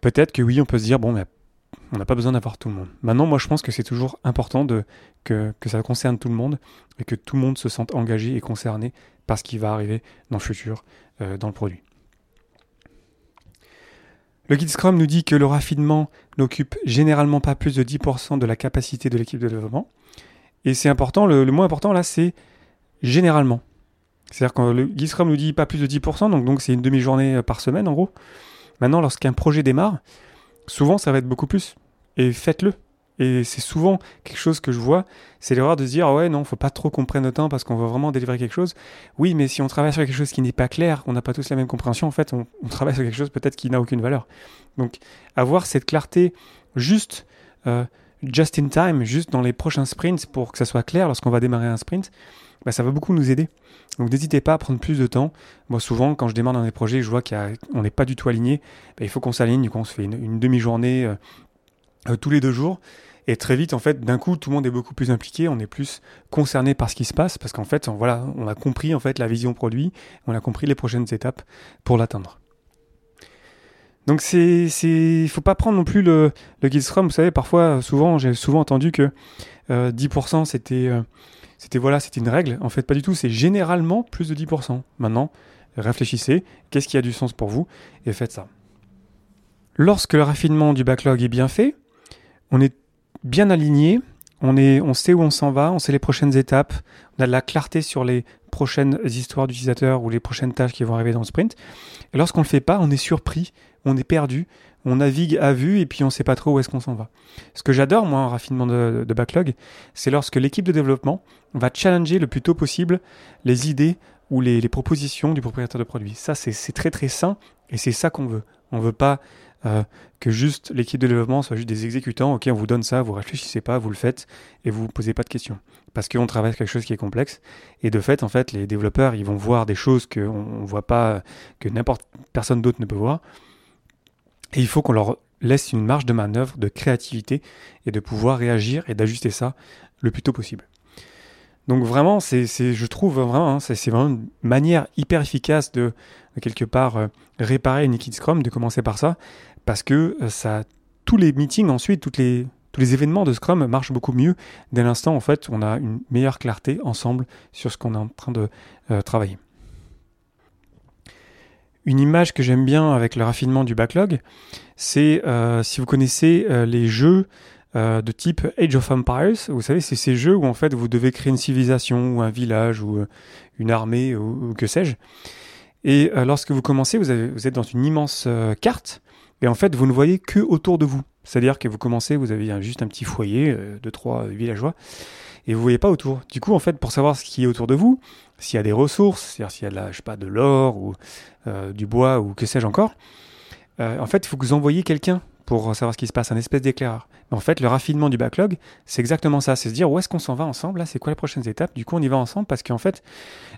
peut-être 0.00 0.32
que 0.32 0.40
oui, 0.40 0.58
on 0.58 0.64
peut 0.64 0.78
se 0.78 0.84
dire, 0.84 0.98
bon, 0.98 1.12
mais 1.12 1.26
on 1.92 1.98
n'a 1.98 2.06
pas 2.06 2.14
besoin 2.14 2.32
d'avoir 2.32 2.56
tout 2.56 2.70
le 2.70 2.74
monde. 2.74 2.88
Maintenant, 3.02 3.26
moi, 3.26 3.36
je 3.38 3.46
pense 3.48 3.60
que 3.60 3.70
c'est 3.70 3.82
toujours 3.82 4.18
important 4.24 4.66
que, 5.24 5.52
ça 5.66 5.82
concerne 5.82 6.18
tout 6.18 6.30
le 6.30 6.34
monde 6.34 6.58
et 6.98 7.04
que 7.04 7.14
tout 7.14 7.36
le 7.36 7.42
monde 7.42 7.58
se 7.58 7.68
sente 7.68 7.94
engagé 7.94 8.34
et 8.34 8.40
concerné 8.40 8.94
par 9.26 9.36
ce 9.36 9.44
qui 9.44 9.58
va 9.58 9.74
arriver 9.74 10.02
dans 10.30 10.38
le 10.38 10.42
futur 10.42 10.84
euh, 11.20 11.36
dans 11.36 11.48
le 11.48 11.52
produit. 11.52 11.82
Le 14.48 14.56
guide 14.56 14.70
Scrum 14.70 14.96
nous 14.96 15.06
dit 15.06 15.24
que 15.24 15.36
le 15.36 15.44
raffinement 15.44 16.10
n'occupe 16.38 16.76
généralement 16.86 17.42
pas 17.42 17.54
plus 17.54 17.74
de 17.74 17.82
10% 17.82 18.38
de 18.38 18.46
la 18.46 18.56
capacité 18.56 19.10
de 19.10 19.18
l'équipe 19.18 19.38
de 19.38 19.48
développement. 19.48 19.90
Et 20.64 20.74
c'est 20.74 20.88
important, 20.88 21.26
le, 21.26 21.44
le, 21.44 21.52
mot 21.52 21.62
important 21.62 21.92
là, 21.92 22.02
c'est 22.02 22.34
généralement. 23.02 23.60
C'est-à-dire 24.30 24.54
que 24.54 24.62
le 24.62 24.84
guide 24.84 25.08
Scrum 25.08 25.28
nous 25.28 25.36
dit 25.36 25.52
pas 25.52 25.66
plus 25.66 25.80
de 25.80 25.86
10%, 25.86 26.30
donc 26.30 26.44
donc 26.44 26.60
c'est 26.60 26.72
une 26.72 26.82
demi-journée 26.82 27.36
euh, 27.36 27.42
par 27.42 27.60
semaine 27.60 27.88
en 27.88 27.92
gros. 27.92 28.10
Maintenant, 28.80 29.00
lorsqu'un 29.00 29.32
projet 29.32 29.62
démarre, 29.62 29.98
souvent 30.66 30.98
ça 30.98 31.12
va 31.12 31.18
être 31.18 31.28
beaucoup 31.28 31.46
plus. 31.46 31.74
Et 32.16 32.32
faites-le. 32.32 32.74
Et 33.20 33.42
c'est 33.42 33.60
souvent 33.60 33.98
quelque 34.22 34.38
chose 34.38 34.60
que 34.60 34.70
je 34.70 34.78
vois, 34.78 35.04
c'est 35.40 35.56
l'erreur 35.56 35.74
de 35.74 35.84
se 35.84 35.90
dire 35.90 36.08
ouais 36.12 36.28
non, 36.28 36.44
faut 36.44 36.54
pas 36.54 36.70
trop 36.70 36.88
qu'on 36.88 37.04
prenne 37.04 37.24
le 37.24 37.32
temps 37.32 37.48
parce 37.48 37.64
qu'on 37.64 37.74
veut 37.74 37.86
vraiment 37.86 38.12
délivrer 38.12 38.38
quelque 38.38 38.54
chose. 38.54 38.74
Oui, 39.18 39.34
mais 39.34 39.48
si 39.48 39.60
on 39.60 39.66
travaille 39.66 39.92
sur 39.92 40.04
quelque 40.04 40.14
chose 40.14 40.30
qui 40.30 40.40
n'est 40.40 40.52
pas 40.52 40.68
clair, 40.68 41.02
on 41.06 41.12
n'a 41.14 41.22
pas 41.22 41.32
tous 41.32 41.48
la 41.50 41.56
même 41.56 41.66
compréhension, 41.66 42.06
en 42.06 42.12
fait, 42.12 42.32
on, 42.32 42.46
travaille 42.68 42.94
sur 42.94 43.02
quelque 43.02 43.16
chose 43.16 43.30
peut-être 43.30 43.56
qui 43.56 43.70
n'a 43.70 43.80
aucune 43.80 44.00
valeur. 44.00 44.28
Donc 44.76 44.98
avoir 45.34 45.66
cette 45.66 45.84
clarté 45.84 46.32
juste, 46.76 47.26
euh, 47.66 47.84
just 48.22 48.58
in 48.58 48.68
time, 48.68 49.04
juste 49.04 49.30
dans 49.30 49.40
les 49.40 49.52
prochains 49.52 49.84
sprints 49.84 50.26
pour 50.26 50.52
que 50.52 50.58
ça 50.58 50.64
soit 50.64 50.82
clair 50.82 51.06
lorsqu'on 51.06 51.30
va 51.30 51.40
démarrer 51.40 51.66
un 51.66 51.76
sprint, 51.76 52.10
bah, 52.64 52.72
ça 52.72 52.82
va 52.82 52.90
beaucoup 52.90 53.12
nous 53.12 53.30
aider. 53.30 53.48
Donc 53.98 54.10
n'hésitez 54.10 54.40
pas 54.40 54.54
à 54.54 54.58
prendre 54.58 54.80
plus 54.80 54.98
de 54.98 55.06
temps. 55.06 55.32
Moi 55.68 55.80
souvent 55.80 56.14
quand 56.14 56.28
je 56.28 56.34
démarre 56.34 56.54
dans 56.54 56.64
des 56.64 56.70
projets, 56.70 57.02
je 57.02 57.10
vois 57.10 57.22
qu'on 57.22 57.82
n'est 57.82 57.90
pas 57.90 58.04
du 58.04 58.16
tout 58.16 58.28
aligné. 58.28 58.60
Bah, 58.96 59.04
il 59.04 59.08
faut 59.08 59.20
qu'on 59.20 59.32
s'aligne, 59.32 59.68
qu'on 59.68 59.84
se 59.84 59.94
fait 59.94 60.04
une, 60.04 60.40
demi-journée 60.40 61.04
euh, 61.04 61.14
euh, 62.08 62.16
tous 62.16 62.30
les 62.30 62.40
deux 62.40 62.52
jours. 62.52 62.80
Et 63.28 63.36
très 63.36 63.56
vite, 63.56 63.74
en 63.74 63.78
fait, 63.78 64.00
d'un 64.00 64.16
coup, 64.16 64.36
tout 64.38 64.48
le 64.48 64.54
monde 64.54 64.66
est 64.66 64.70
beaucoup 64.70 64.94
plus 64.94 65.10
impliqué, 65.10 65.48
on 65.48 65.58
est 65.58 65.66
plus 65.66 66.00
concerné 66.30 66.74
par 66.74 66.88
ce 66.88 66.94
qui 66.94 67.04
se 67.04 67.12
passe, 67.12 67.36
parce 67.36 67.52
qu'en 67.52 67.64
fait, 67.64 67.86
on, 67.86 67.94
voilà, 67.94 68.24
on 68.38 68.48
a 68.48 68.54
compris 68.54 68.94
en 68.94 69.00
fait 69.00 69.18
la 69.18 69.26
vision 69.26 69.52
produit, 69.52 69.92
on 70.26 70.34
a 70.34 70.40
compris 70.40 70.66
les 70.66 70.74
prochaines 70.74 71.04
étapes 71.12 71.42
pour 71.84 71.98
l'atteindre. 71.98 72.40
Donc 74.08 74.22
c'est, 74.22 74.70
c'est, 74.70 75.28
faut 75.28 75.42
pas 75.42 75.54
prendre 75.54 75.76
non 75.76 75.84
plus 75.84 76.00
le, 76.00 76.32
le. 76.62 76.68
Vous 76.70 77.10
savez, 77.10 77.30
parfois, 77.30 77.82
souvent, 77.82 78.16
j'ai 78.16 78.32
souvent 78.32 78.60
entendu 78.60 78.90
que 78.90 79.10
10% 79.68 79.70
euh, 79.70 80.44
c'était, 80.46 80.90
c'était 81.58 81.78
voilà, 81.78 82.00
c'était 82.00 82.20
une 82.20 82.30
règle. 82.30 82.56
En 82.62 82.70
fait, 82.70 82.80
pas 82.80 82.94
du 82.94 83.02
tout. 83.02 83.14
C'est 83.14 83.28
généralement 83.28 84.02
plus 84.02 84.30
de 84.30 84.34
10%. 84.34 84.80
Maintenant, 84.98 85.30
réfléchissez. 85.76 86.42
Qu'est-ce 86.70 86.88
qui 86.88 86.96
a 86.96 87.02
du 87.02 87.12
sens 87.12 87.34
pour 87.34 87.48
vous 87.48 87.66
et 88.06 88.14
faites 88.14 88.32
ça. 88.32 88.48
Lorsque 89.76 90.14
le 90.14 90.22
raffinement 90.22 90.72
du 90.72 90.84
backlog 90.84 91.22
est 91.22 91.28
bien 91.28 91.46
fait, 91.46 91.76
on 92.50 92.62
est 92.62 92.74
bien 93.24 93.50
aligné, 93.50 94.00
on, 94.40 94.56
on 94.56 94.94
sait 94.94 95.12
où 95.12 95.20
on 95.20 95.30
s'en 95.30 95.50
va, 95.50 95.70
on 95.70 95.78
sait 95.78 95.92
les 95.92 95.98
prochaines 95.98 96.34
étapes, 96.34 96.72
on 97.18 97.24
a 97.24 97.26
de 97.26 97.32
la 97.32 97.42
clarté 97.42 97.82
sur 97.82 98.04
les 98.04 98.24
prochaines 98.50 98.98
histoires 99.04 99.46
d'utilisateurs 99.46 100.02
ou 100.02 100.10
les 100.10 100.20
prochaines 100.20 100.52
tâches 100.52 100.72
qui 100.72 100.84
vont 100.84 100.94
arriver 100.94 101.12
dans 101.12 101.20
le 101.20 101.24
sprint. 101.24 101.54
Et 102.12 102.18
lorsqu'on 102.18 102.40
ne 102.40 102.44
le 102.44 102.48
fait 102.48 102.60
pas, 102.60 102.78
on 102.80 102.90
est 102.90 102.96
surpris, 102.96 103.52
on 103.84 103.96
est 103.96 104.04
perdu, 104.04 104.46
on 104.84 104.96
navigue 104.96 105.36
à 105.38 105.52
vue 105.52 105.80
et 105.80 105.86
puis 105.86 106.02
on 106.02 106.06
ne 106.06 106.10
sait 106.10 106.24
pas 106.24 106.34
trop 106.34 106.52
où 106.52 106.58
est-ce 106.58 106.68
qu'on 106.68 106.80
s'en 106.80 106.94
va. 106.94 107.10
Ce 107.54 107.62
que 107.62 107.72
j'adore, 107.72 108.06
moi, 108.06 108.20
en 108.20 108.28
raffinement 108.28 108.66
de, 108.66 109.04
backlog, 109.14 109.54
c'est 109.94 110.10
lorsque 110.10 110.36
l'équipe 110.36 110.64
de 110.64 110.72
développement 110.72 111.22
va 111.54 111.70
challenger 111.72 112.18
le 112.18 112.26
plus 112.26 112.42
tôt 112.42 112.54
possible 112.54 113.00
les 113.44 113.70
idées 113.70 113.96
ou 114.30 114.40
les, 114.40 114.60
les 114.60 114.68
propositions 114.68 115.34
du 115.34 115.40
propriétaire 115.40 115.78
de 115.78 115.84
produit. 115.84 116.14
Ça, 116.14 116.34
c'est 116.34 116.72
très 116.72 116.90
très 116.90 117.08
sain 117.08 117.36
et 117.70 117.76
c'est 117.76 117.92
ça 117.92 118.10
qu'on 118.10 118.26
veut. 118.26 118.42
On 118.72 118.78
ne 118.78 118.82
veut 118.82 118.92
pas 118.92 119.20
euh, 119.66 119.82
que 120.20 120.30
juste 120.30 120.70
l'équipe 120.74 121.00
de 121.00 121.06
développement 121.06 121.42
soit 121.42 121.56
juste 121.56 121.68
des 121.68 121.84
exécutants. 121.84 122.34
Ok, 122.34 122.48
on 122.50 122.54
vous 122.54 122.66
donne 122.66 122.82
ça, 122.82 123.02
vous 123.02 123.12
réfléchissez 123.12 123.60
pas, 123.60 123.78
vous 123.78 123.90
le 123.90 123.96
faites 123.96 124.26
et 124.64 124.70
vous 124.70 124.82
vous 124.82 124.88
posez 124.88 125.14
pas 125.14 125.22
de 125.22 125.28
questions 125.28 125.58
parce 125.94 126.08
qu'on 126.08 126.26
travaille 126.26 126.54
quelque 126.54 126.68
chose 126.68 126.84
qui 126.84 126.92
est 126.92 126.98
complexe. 126.98 127.40
Et 127.82 127.90
de 127.90 128.00
fait, 128.00 128.22
en 128.22 128.28
fait, 128.28 128.52
les 128.52 128.66
développeurs, 128.66 129.14
ils 129.14 129.24
vont 129.24 129.36
voir 129.36 129.66
des 129.66 129.74
choses 129.74 130.06
qu'on 130.06 130.60
ne 130.60 130.66
voit 130.66 130.86
pas, 130.86 131.22
que 131.58 131.68
n'importe 131.68 132.02
personne 132.32 132.62
d'autre 132.62 132.80
ne 132.80 132.86
peut 132.86 132.94
voir. 132.94 133.20
Et 134.52 134.60
il 134.60 134.68
faut 134.68 134.82
qu'on 134.82 134.92
leur 134.92 135.18
laisse 135.40 135.72
une 135.72 135.84
marge 135.84 136.06
de 136.06 136.12
manœuvre, 136.12 136.56
de 136.56 136.68
créativité 136.68 137.42
et 137.86 137.90
de 137.90 138.00
pouvoir 138.00 138.38
réagir 138.38 138.84
et 138.88 138.94
d'ajuster 138.94 139.30
ça 139.30 139.54
le 140.00 140.10
plus 140.10 140.22
tôt 140.22 140.32
possible. 140.32 140.68
Donc 141.68 141.84
vraiment, 141.84 142.18
je 142.20 142.86
trouve 142.86 143.20
vraiment, 143.20 143.56
hein, 143.56 143.60
c'est, 143.60 143.90
vraiment 143.90 144.08
une 144.08 144.28
manière 144.42 144.86
hyper 144.96 145.20
efficace 145.20 145.70
de, 145.70 145.92
quelque 146.40 146.64
part 146.64 146.96
euh, 146.96 147.08
réparer 147.38 147.84
une 147.84 147.94
équipe 147.94 148.14
Scrum, 148.14 148.42
de 148.42 148.48
commencer 148.48 148.80
par 148.80 148.98
ça, 148.98 149.16
parce 149.68 149.82
que 149.82 150.16
euh, 150.22 150.30
ça, 150.30 150.64
tous 151.04 151.18
les 151.18 151.30
meetings 151.32 151.68
ensuite, 151.68 152.16
les, 152.16 152.46
tous 152.72 152.80
les 152.80 152.94
événements 152.94 153.24
de 153.24 153.34
Scrum 153.34 153.66
marchent 153.66 153.92
beaucoup 153.92 154.12
mieux 154.12 154.34
dès 154.72 154.82
l'instant 154.82 155.14
en 155.14 155.20
fait 155.20 155.48
on 155.50 155.60
a 155.60 155.76
une 155.76 156.00
meilleure 156.10 156.38
clarté 156.38 156.78
ensemble 156.84 157.26
sur 157.52 157.70
ce 157.70 157.76
qu'on 157.76 157.92
est 157.92 157.98
en 157.98 158.08
train 158.08 158.32
de 158.32 158.48
euh, 158.90 159.02
travailler. 159.02 159.36
Une 161.84 162.00
image 162.00 162.32
que 162.32 162.42
j'aime 162.42 162.64
bien 162.64 162.94
avec 162.94 163.14
le 163.14 163.24
raffinement 163.24 163.64
du 163.64 163.74
backlog, 163.74 164.20
c'est 164.76 165.22
si 165.62 165.80
vous 165.80 165.86
connaissez 165.86 166.46
les 166.66 166.86
jeux 166.86 167.26
euh, 167.76 168.00
de 168.00 168.12
type 168.12 168.46
Age 168.56 168.76
of 168.76 168.90
Empires. 168.90 169.36
Vous 169.48 169.60
savez, 169.60 169.82
c'est 169.82 169.94
ces 169.94 170.16
jeux 170.16 170.34
où 170.34 170.46
en 170.46 170.54
fait 170.54 170.72
vous 170.72 170.88
devez 170.88 171.12
créer 171.12 171.30
une 171.30 171.36
civilisation 171.36 172.16
ou 172.16 172.22
un 172.22 172.30
village 172.30 172.80
ou 172.80 172.96
euh, 172.96 173.06
une 173.58 173.70
armée 173.70 174.16
ou, 174.16 174.54
que 174.56 174.66
sais-je. 174.66 174.94
Et 175.84 176.10
euh, 176.16 176.24
lorsque 176.24 176.50
vous 176.50 176.62
commencez, 176.62 176.96
vous, 176.96 177.10
êtes 177.10 177.54
dans 177.54 177.62
une 177.62 177.84
immense 177.84 178.26
carte 178.62 179.02
et 179.42 179.48
en 179.48 179.54
fait 179.54 179.74
vous 179.74 179.86
ne 179.86 179.92
voyez 179.92 180.18
que 180.18 180.40
autour 180.40 180.78
de 180.78 180.84
vous. 180.84 181.02
C'est-à-dire 181.24 181.58
que 181.58 181.68
vous 181.68 181.78
commencez, 181.78 182.16
vous 182.16 182.32
avez 182.32 182.62
juste 182.62 182.82
un 182.82 182.86
petit 182.86 183.04
foyer 183.04 183.54
de 183.54 183.90
trois 183.90 184.26
villageois 184.26 184.74
et 185.46 185.52
vous 185.52 185.60
voyez 185.60 185.78
pas 185.78 185.90
autour. 185.90 186.20
Du 186.32 186.40
coup, 186.40 186.54
en 186.54 186.58
fait, 186.58 186.78
pour 186.78 186.90
savoir 186.90 187.16
ce 187.16 187.24
qui 187.24 187.44
est 187.44 187.46
autour 187.46 187.66
de 187.66 187.74
vous, 187.74 188.00
s'il 188.38 188.56
y 188.56 188.60
a 188.60 188.62
des 188.62 188.72
ressources, 188.72 189.34
c'est-à-dire 189.36 189.50
s'il 189.50 189.64
y 189.64 190.10
a 190.10 190.16
de 190.16 190.26
l'or 190.26 190.78
ou 190.78 190.94
du 191.74 191.86
bois 191.86 192.20
ou 192.20 192.32
que 192.32 192.46
sais-je 192.46 192.66
encore, 192.66 192.94
en 193.78 194.06
fait, 194.06 194.24
il 194.24 194.28
faut 194.28 194.38
que 194.38 194.46
vous 194.46 194.54
envoyiez 194.54 194.82
quelqu'un 194.82 195.20
pour 195.44 195.74
savoir 195.74 195.92
ce 195.92 195.98
qui 195.98 196.06
se 196.06 196.12
passe, 196.12 196.32
un 196.32 196.36
espèce 196.36 196.62
d'éclaireur. 196.62 197.08
En 197.30 197.40
fait, 197.40 197.60
le 197.60 197.68
raffinement 197.68 198.08
du 198.08 198.16
backlog, 198.16 198.56
c'est 198.86 199.00
exactement 199.00 199.42
ça. 199.42 199.54
C'est 199.54 199.68
se 199.68 199.74
dire 199.74 199.90
où 199.90 199.98
est-ce 199.98 200.08
qu'on 200.08 200.18
s'en 200.18 200.34
va 200.34 200.44
ensemble, 200.44 200.78
là, 200.78 200.86
c'est 200.86 200.98
quoi 200.98 201.10
les 201.10 201.16
prochaines 201.16 201.46
étapes? 201.46 201.74
Du 201.74 201.84
coup, 201.84 201.96
on 201.96 202.00
y 202.00 202.08
va 202.08 202.16
ensemble 202.16 202.46
parce 202.46 202.62
qu'en 202.62 202.78
fait, 202.78 203.02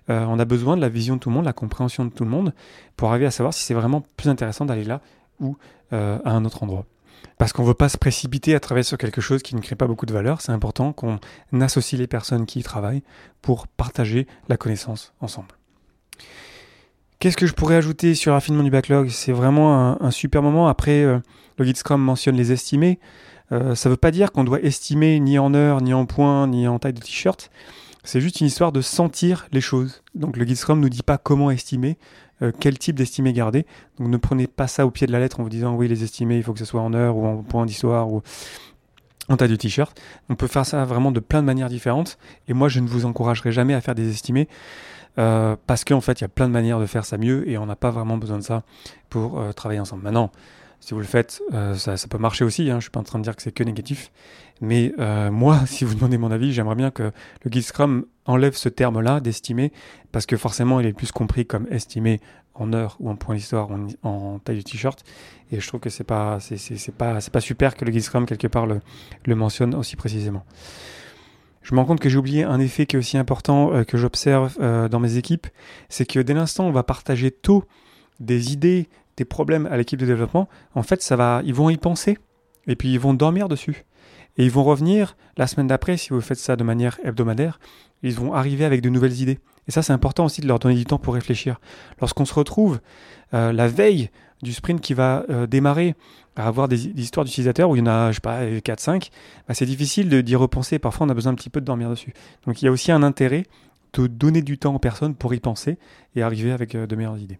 euh, 0.08 0.24
on 0.28 0.40
a 0.40 0.44
besoin 0.44 0.76
de 0.76 0.80
la 0.80 0.88
vision 0.88 1.14
de 1.14 1.20
tout 1.20 1.28
le 1.28 1.36
monde, 1.36 1.44
la 1.44 1.52
compréhension 1.52 2.04
de 2.04 2.10
tout 2.10 2.24
le 2.24 2.30
monde, 2.30 2.52
pour 2.96 3.10
arriver 3.10 3.26
à 3.26 3.30
savoir 3.30 3.54
si 3.54 3.62
c'est 3.62 3.74
vraiment 3.74 4.02
plus 4.16 4.28
intéressant 4.28 4.64
d'aller 4.64 4.84
là 4.84 5.00
ou 5.40 5.56
euh, 5.92 6.18
à 6.24 6.30
un 6.32 6.44
autre 6.44 6.62
endroit. 6.62 6.86
Parce 7.38 7.52
qu'on 7.52 7.62
ne 7.62 7.68
veut 7.68 7.74
pas 7.74 7.88
se 7.88 7.98
précipiter 7.98 8.54
à 8.54 8.60
travailler 8.60 8.84
sur 8.84 8.98
quelque 8.98 9.20
chose 9.20 9.42
qui 9.42 9.56
ne 9.56 9.60
crée 9.60 9.76
pas 9.76 9.86
beaucoup 9.86 10.06
de 10.06 10.12
valeur. 10.12 10.40
C'est 10.40 10.52
important 10.52 10.92
qu'on 10.92 11.18
associe 11.60 11.98
les 11.98 12.06
personnes 12.06 12.46
qui 12.46 12.60
y 12.60 12.62
travaillent 12.62 13.02
pour 13.42 13.66
partager 13.66 14.26
la 14.48 14.56
connaissance 14.56 15.12
ensemble. 15.20 15.48
Qu'est-ce 17.18 17.36
que 17.36 17.46
je 17.46 17.52
pourrais 17.52 17.76
ajouter 17.76 18.14
sur 18.14 18.30
le 18.30 18.34
raffinement 18.34 18.62
du 18.62 18.70
backlog? 18.70 19.08
C'est 19.10 19.32
vraiment 19.32 20.02
un, 20.02 20.10
super 20.10 20.42
moment. 20.42 20.68
Après, 20.68 21.02
euh, 21.02 21.18
le 21.58 21.64
guide 21.64 21.76
Scrum 21.76 22.00
mentionne 22.00 22.36
les 22.36 22.52
estimés. 22.52 22.98
Euh, 23.52 23.74
ça 23.74 23.88
ne 23.88 23.92
veut 23.92 23.98
pas 23.98 24.10
dire 24.10 24.32
qu'on 24.32 24.44
doit 24.44 24.60
estimer 24.60 25.20
ni 25.20 25.38
en 25.38 25.52
heures, 25.52 25.82
ni 25.82 25.92
en 25.92 26.06
points, 26.06 26.46
ni 26.46 26.66
en 26.68 26.78
taille 26.78 26.94
de 26.94 27.00
t-shirt. 27.00 27.50
C'est 28.04 28.20
juste 28.20 28.40
une 28.40 28.46
histoire 28.46 28.72
de 28.72 28.80
sentir 28.80 29.46
les 29.52 29.60
choses. 29.60 30.02
Donc 30.14 30.36
le 30.36 30.44
guide 30.44 30.56
Scrum 30.56 30.78
ne 30.78 30.84
nous 30.84 30.88
dit 30.88 31.02
pas 31.02 31.18
comment 31.18 31.50
estimer, 31.50 31.98
euh, 32.42 32.52
quel 32.58 32.78
type 32.78 32.96
d'estimé 32.96 33.32
garder. 33.32 33.66
Donc 33.98 34.08
ne 34.08 34.16
prenez 34.16 34.46
pas 34.46 34.66
ça 34.66 34.86
au 34.86 34.90
pied 34.90 35.06
de 35.06 35.12
la 35.12 35.20
lettre 35.20 35.40
en 35.40 35.42
vous 35.42 35.48
disant 35.48 35.74
oui 35.74 35.88
les 35.88 36.02
estimés 36.02 36.36
il 36.36 36.42
faut 36.42 36.52
que 36.52 36.58
ce 36.58 36.64
soit 36.64 36.80
en 36.80 36.94
heures 36.94 37.16
ou 37.16 37.26
en 37.26 37.42
points 37.42 37.66
d'histoire 37.66 38.10
ou 38.10 38.22
en 39.28 39.36
taille 39.36 39.48
de 39.48 39.56
t-shirt. 39.56 39.98
On 40.28 40.34
peut 40.34 40.46
faire 40.46 40.66
ça 40.66 40.84
vraiment 40.84 41.12
de 41.12 41.20
plein 41.20 41.40
de 41.40 41.46
manières 41.46 41.68
différentes. 41.68 42.18
Et 42.48 42.54
moi 42.54 42.68
je 42.68 42.80
ne 42.80 42.88
vous 42.88 43.04
encouragerai 43.04 43.52
jamais 43.52 43.74
à 43.74 43.80
faire 43.80 43.94
des 43.94 44.08
estimés. 44.10 44.48
Euh, 45.18 45.56
parce 45.66 45.84
qu'en 45.84 46.00
fait, 46.00 46.20
il 46.20 46.22
y 46.22 46.24
a 46.24 46.28
plein 46.28 46.46
de 46.46 46.52
manières 46.52 46.78
de 46.78 46.86
faire 46.86 47.04
ça 47.04 47.18
mieux 47.18 47.46
et 47.48 47.58
on 47.58 47.66
n'a 47.66 47.74
pas 47.74 47.90
vraiment 47.90 48.16
besoin 48.16 48.38
de 48.38 48.44
ça 48.44 48.62
pour 49.10 49.42
travailler 49.54 49.80
ensemble. 49.80 50.04
Maintenant, 50.04 50.30
si 50.80 50.94
vous 50.94 51.00
le 51.00 51.06
faites, 51.06 51.42
euh, 51.52 51.74
ça, 51.74 51.94
peut 52.08 52.18
marcher 52.18 52.44
aussi. 52.44 52.70
Hein, 52.70 52.76
je 52.76 52.84
suis 52.84 52.90
pas 52.90 53.00
en 53.00 53.04
train 53.04 53.18
de 53.18 53.24
dire 53.24 53.36
que 53.36 53.42
c'est 53.42 53.52
que 53.52 53.62
négatif. 53.62 54.10
Mais 54.62 54.94
euh, 54.98 55.30
moi, 55.30 55.60
si 55.66 55.84
vous 55.84 55.94
demandez 55.94 56.18
mon 56.18 56.30
avis, 56.30 56.52
j'aimerais 56.52 56.74
bien 56.74 56.90
que 56.90 57.12
le 57.44 57.50
guide 57.50 57.62
Scrum 57.62 58.06
enlève 58.24 58.56
ce 58.56 58.68
terme-là 58.68 59.20
d'estimer, 59.20 59.72
parce 60.10 60.26
que 60.26 60.36
forcément, 60.36 60.80
il 60.80 60.86
est 60.86 60.92
plus 60.94 61.12
compris 61.12 61.46
comme 61.46 61.66
estimé 61.70 62.20
en 62.54 62.72
heure 62.72 62.96
ou 62.98 63.10
en 63.10 63.16
point 63.16 63.34
d'histoire 63.34 63.68
en, 64.02 64.38
taille 64.38 64.56
de 64.56 64.62
t-shirt. 64.62 65.04
Et 65.52 65.60
je 65.60 65.68
trouve 65.68 65.80
que 65.80 65.90
c'est 65.90 66.04
pas, 66.04 66.38
c'est 66.40 66.92
pas, 66.92 67.18
pas 67.20 67.40
super 67.40 67.76
que 67.76 67.84
le 67.84 67.90
guide 67.90 68.02
Scrum 68.02 68.26
quelque 68.26 68.48
part 68.48 68.66
le, 68.66 68.80
mentionne 69.34 69.74
aussi 69.74 69.96
précisément. 69.96 70.44
Je 71.62 71.74
me 71.74 71.80
rends 71.80 71.86
compte 71.86 72.00
que 72.00 72.08
j'ai 72.08 72.16
oublié 72.16 72.42
un 72.44 72.58
effet 72.58 72.86
qui 72.86 72.96
est 72.96 72.98
aussi 72.98 73.18
important 73.18 73.72
euh, 73.72 73.84
que 73.84 73.98
j'observe 73.98 74.58
dans 74.58 74.98
mes 74.98 75.16
équipes, 75.18 75.46
c'est 75.90 76.06
que 76.06 76.20
dès 76.20 76.32
l'instant 76.32 76.64
on 76.66 76.72
va 76.72 76.82
partager 76.82 77.30
tôt 77.30 77.64
des 78.18 78.52
idées, 78.52 78.88
des 79.20 79.26
problèmes 79.26 79.66
à 79.66 79.76
l'équipe 79.76 80.00
de 80.00 80.06
développement, 80.06 80.48
en 80.74 80.82
fait, 80.82 81.02
ça 81.02 81.14
va, 81.14 81.42
ils 81.44 81.52
vont 81.52 81.68
y 81.68 81.76
penser 81.76 82.16
et 82.66 82.74
puis 82.74 82.90
ils 82.90 82.98
vont 82.98 83.12
dormir 83.12 83.48
dessus. 83.48 83.84
Et 84.38 84.44
ils 84.44 84.50
vont 84.50 84.64
revenir 84.64 85.14
la 85.36 85.46
semaine 85.46 85.66
d'après, 85.66 85.98
si 85.98 86.08
vous 86.08 86.22
faites 86.22 86.38
ça 86.38 86.56
de 86.56 86.64
manière 86.64 86.98
hebdomadaire, 87.04 87.60
ils 88.02 88.14
vont 88.14 88.32
arriver 88.32 88.64
avec 88.64 88.80
de 88.80 88.88
nouvelles 88.88 89.20
idées. 89.20 89.38
Et 89.68 89.72
ça, 89.72 89.82
c'est 89.82 89.92
important 89.92 90.24
aussi 90.24 90.40
de 90.40 90.46
leur 90.46 90.58
donner 90.58 90.74
du 90.74 90.86
temps 90.86 90.98
pour 90.98 91.12
réfléchir. 91.12 91.60
Lorsqu'on 92.00 92.24
se 92.24 92.32
retrouve 92.32 92.80
euh, 93.34 93.52
la 93.52 93.68
veille 93.68 94.08
du 94.42 94.54
sprint 94.54 94.80
qui 94.80 94.94
va 94.94 95.26
euh, 95.28 95.46
démarrer 95.46 95.94
à 96.34 96.46
avoir 96.46 96.66
des, 96.66 96.86
histoires 96.86 97.26
d'utilisateurs 97.26 97.68
où 97.68 97.76
il 97.76 97.80
y 97.80 97.82
en 97.82 97.86
a, 97.86 98.10
je 98.12 98.14
sais 98.14 98.20
pas, 98.22 98.46
4-5, 98.46 99.10
bah, 99.46 99.52
c'est 99.52 99.66
difficile 99.66 100.22
d'y 100.22 100.36
repenser. 100.36 100.78
Parfois, 100.78 101.06
on 101.06 101.10
a 101.10 101.14
besoin 101.14 101.32
un 101.32 101.36
petit 101.36 101.50
peu 101.50 101.60
de 101.60 101.66
dormir 101.66 101.90
dessus. 101.90 102.14
Donc, 102.46 102.62
il 102.62 102.64
y 102.64 102.68
a 102.68 102.70
aussi 102.70 102.90
un 102.90 103.02
intérêt 103.02 103.44
de 103.92 104.06
donner 104.06 104.40
du 104.40 104.56
temps 104.56 104.74
aux 104.74 104.78
personnes 104.78 105.14
pour 105.14 105.34
y 105.34 105.40
penser 105.40 105.76
et 106.16 106.22
arriver 106.22 106.52
avec 106.52 106.74
de 106.74 106.96
meilleures 106.96 107.18
idées. 107.18 107.38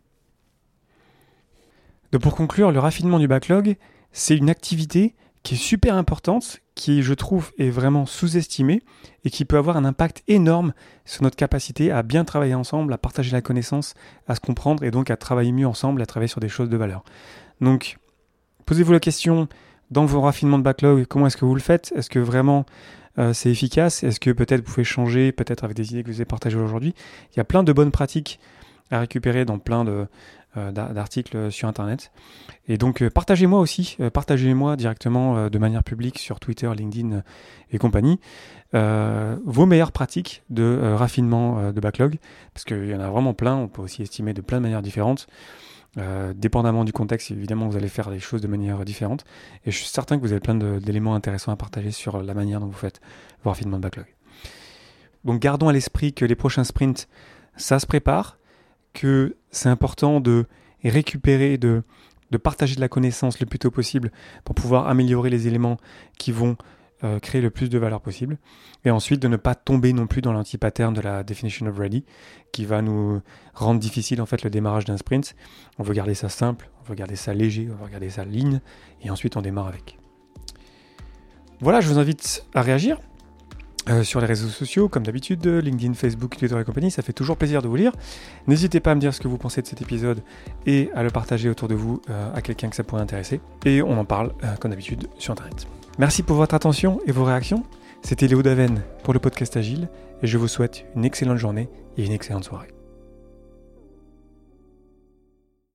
Donc, 2.12 2.22
pour 2.22 2.34
conclure, 2.34 2.72
le 2.72 2.80
raffinement 2.80 3.18
du 3.18 3.28
backlog, 3.28 3.76
c'est 4.12 4.36
une 4.36 4.50
activité 4.50 5.14
qui 5.42 5.54
est 5.54 5.58
super 5.58 5.94
importante, 5.94 6.60
qui 6.74 7.02
je 7.02 7.14
trouve 7.14 7.50
est 7.58 7.70
vraiment 7.70 8.04
sous-estimée 8.04 8.82
et 9.24 9.30
qui 9.30 9.44
peut 9.44 9.56
avoir 9.56 9.76
un 9.76 9.84
impact 9.84 10.22
énorme 10.28 10.72
sur 11.04 11.22
notre 11.22 11.36
capacité 11.36 11.90
à 11.90 12.02
bien 12.02 12.24
travailler 12.24 12.54
ensemble, 12.54 12.92
à 12.92 12.98
partager 12.98 13.32
la 13.32 13.40
connaissance, 13.40 13.94
à 14.28 14.34
se 14.34 14.40
comprendre 14.40 14.84
et 14.84 14.90
donc 14.90 15.10
à 15.10 15.16
travailler 15.16 15.52
mieux 15.52 15.66
ensemble, 15.66 16.02
à 16.02 16.06
travailler 16.06 16.28
sur 16.28 16.40
des 16.40 16.48
choses 16.48 16.68
de 16.68 16.76
valeur. 16.76 17.04
Donc, 17.60 17.98
posez-vous 18.66 18.92
la 18.92 19.00
question 19.00 19.48
dans 19.90 20.04
vos 20.04 20.20
raffinements 20.20 20.58
de 20.58 20.62
backlog, 20.62 21.06
comment 21.06 21.26
est-ce 21.26 21.36
que 21.36 21.44
vous 21.44 21.54
le 21.54 21.60
faites? 21.60 21.92
Est-ce 21.96 22.10
que 22.10 22.18
vraiment 22.18 22.64
euh, 23.18 23.32
c'est 23.32 23.50
efficace? 23.50 24.04
Est-ce 24.04 24.20
que 24.20 24.30
peut-être 24.30 24.60
vous 24.60 24.72
pouvez 24.72 24.84
changer, 24.84 25.32
peut-être 25.32 25.64
avec 25.64 25.76
des 25.76 25.92
idées 25.92 26.02
que 26.02 26.08
vous 26.08 26.16
avez 26.16 26.26
partagées 26.26 26.58
aujourd'hui? 26.58 26.94
Il 27.32 27.38
y 27.38 27.40
a 27.40 27.44
plein 27.44 27.62
de 27.62 27.72
bonnes 27.72 27.90
pratiques 27.90 28.38
à 28.90 29.00
récupérer 29.00 29.44
dans 29.44 29.58
plein 29.58 29.84
de, 29.84 30.06
d'articles 30.56 31.50
sur 31.52 31.68
Internet. 31.68 32.10
Et 32.68 32.78
donc 32.78 33.02
euh, 33.02 33.10
partagez-moi 33.10 33.60
aussi, 33.60 33.96
euh, 34.00 34.10
partagez-moi 34.10 34.76
directement 34.76 35.48
de 35.48 35.58
manière 35.58 35.82
publique 35.82 36.18
sur 36.18 36.40
Twitter, 36.40 36.70
LinkedIn 36.74 37.22
et 37.70 37.78
compagnie 37.78 38.20
vos 38.72 39.66
meilleures 39.66 39.90
pratiques 39.90 40.44
de 40.48 40.94
raffinement 40.94 41.72
de 41.72 41.80
backlog, 41.80 42.18
parce 42.54 42.64
qu'il 42.64 42.86
y 42.86 42.94
en 42.94 43.00
a 43.00 43.10
vraiment 43.10 43.34
plein, 43.34 43.56
on 43.56 43.66
peut 43.66 43.82
aussi 43.82 44.02
estimer 44.02 44.32
de 44.32 44.42
plein 44.42 44.58
de 44.58 44.62
manières 44.62 44.80
différentes. 44.80 45.26
dépendamment 46.36 46.84
du 46.84 46.92
contexte, 46.92 47.32
évidemment, 47.32 47.66
vous 47.66 47.76
allez 47.76 47.88
faire 47.88 48.10
les 48.10 48.20
choses 48.20 48.40
de 48.40 48.46
manière 48.46 48.84
différente. 48.84 49.24
Et 49.66 49.72
je 49.72 49.76
suis 49.76 49.88
certain 49.88 50.18
que 50.18 50.22
vous 50.22 50.30
avez 50.30 50.40
plein 50.40 50.54
d'éléments 50.54 51.16
intéressants 51.16 51.50
à 51.50 51.56
partager 51.56 51.90
sur 51.90 52.22
la 52.22 52.32
manière 52.32 52.60
dont 52.60 52.68
vous 52.68 52.72
faites 52.72 53.00
vos 53.42 53.50
raffinements 53.50 53.78
de 53.78 53.82
backlog. 53.82 54.06
Donc 55.24 55.40
gardons 55.40 55.68
à 55.68 55.72
l'esprit 55.72 56.12
que 56.12 56.24
les 56.24 56.36
prochains 56.36 56.62
sprints, 56.62 57.08
ça 57.56 57.80
se 57.80 57.86
prépare 57.86 58.38
que 58.92 59.36
c'est 59.50 59.68
important 59.68 60.20
de 60.20 60.46
récupérer, 60.84 61.58
de, 61.58 61.82
de 62.30 62.38
partager 62.38 62.74
de 62.74 62.80
la 62.80 62.88
connaissance 62.88 63.40
le 63.40 63.46
plus 63.46 63.58
tôt 63.58 63.70
possible 63.70 64.10
pour 64.44 64.54
pouvoir 64.54 64.88
améliorer 64.88 65.30
les 65.30 65.46
éléments 65.46 65.76
qui 66.18 66.32
vont 66.32 66.56
euh, 67.02 67.18
créer 67.18 67.40
le 67.40 67.50
plus 67.50 67.70
de 67.70 67.78
valeur 67.78 68.02
possible. 68.02 68.38
Et 68.84 68.90
ensuite, 68.90 69.20
de 69.20 69.28
ne 69.28 69.36
pas 69.36 69.54
tomber 69.54 69.94
non 69.94 70.06
plus 70.06 70.20
dans 70.20 70.32
l'anti-pattern 70.32 70.92
de 70.92 71.00
la 71.00 71.22
definition 71.22 71.66
of 71.66 71.78
ready, 71.78 72.04
qui 72.52 72.66
va 72.66 72.82
nous 72.82 73.22
rendre 73.54 73.80
difficile 73.80 74.20
en 74.20 74.26
fait 74.26 74.42
le 74.42 74.50
démarrage 74.50 74.84
d'un 74.84 74.98
sprint. 74.98 75.34
On 75.78 75.82
veut 75.82 75.94
garder 75.94 76.14
ça 76.14 76.28
simple, 76.28 76.70
on 76.82 76.84
veut 76.84 76.94
garder 76.94 77.16
ça 77.16 77.32
léger, 77.32 77.68
on 77.70 77.82
veut 77.82 77.90
garder 77.90 78.10
ça 78.10 78.24
ligne, 78.24 78.60
et 79.02 79.10
ensuite 79.10 79.36
on 79.36 79.42
démarre 79.42 79.68
avec. 79.68 79.98
Voilà, 81.60 81.80
je 81.80 81.88
vous 81.88 81.98
invite 81.98 82.44
à 82.54 82.62
réagir. 82.62 83.00
Euh, 83.90 84.04
sur 84.04 84.20
les 84.20 84.26
réseaux 84.26 84.48
sociaux, 84.48 84.88
comme 84.88 85.02
d'habitude, 85.02 85.44
LinkedIn, 85.46 85.94
Facebook, 85.94 86.36
Twitter 86.36 86.58
et 86.60 86.64
compagnie, 86.64 86.90
ça 86.90 87.02
fait 87.02 87.12
toujours 87.12 87.36
plaisir 87.36 87.60
de 87.62 87.68
vous 87.68 87.76
lire. 87.76 87.92
N'hésitez 88.46 88.78
pas 88.78 88.92
à 88.92 88.94
me 88.94 89.00
dire 89.00 89.12
ce 89.12 89.20
que 89.20 89.28
vous 89.28 89.38
pensez 89.38 89.62
de 89.62 89.66
cet 89.66 89.82
épisode 89.82 90.22
et 90.66 90.90
à 90.94 91.02
le 91.02 91.10
partager 91.10 91.48
autour 91.48 91.66
de 91.66 91.74
vous 91.74 92.00
euh, 92.08 92.32
à 92.34 92.40
quelqu'un 92.40 92.68
que 92.68 92.76
ça 92.76 92.84
pourrait 92.84 93.02
intéresser. 93.02 93.40
Et 93.64 93.82
on 93.82 93.98
en 93.98 94.04
parle, 94.04 94.32
euh, 94.44 94.54
comme 94.56 94.70
d'habitude, 94.70 95.08
sur 95.18 95.32
Internet. 95.32 95.66
Merci 95.98 96.22
pour 96.22 96.36
votre 96.36 96.54
attention 96.54 97.00
et 97.06 97.12
vos 97.12 97.24
réactions. 97.24 97.64
C'était 98.02 98.28
Léo 98.28 98.42
Daven 98.42 98.82
pour 99.02 99.12
le 99.12 99.20
podcast 99.20 99.56
Agile 99.56 99.88
et 100.22 100.26
je 100.26 100.38
vous 100.38 100.48
souhaite 100.48 100.86
une 100.94 101.04
excellente 101.04 101.38
journée 101.38 101.68
et 101.96 102.04
une 102.04 102.12
excellente 102.12 102.44
soirée. 102.44 102.79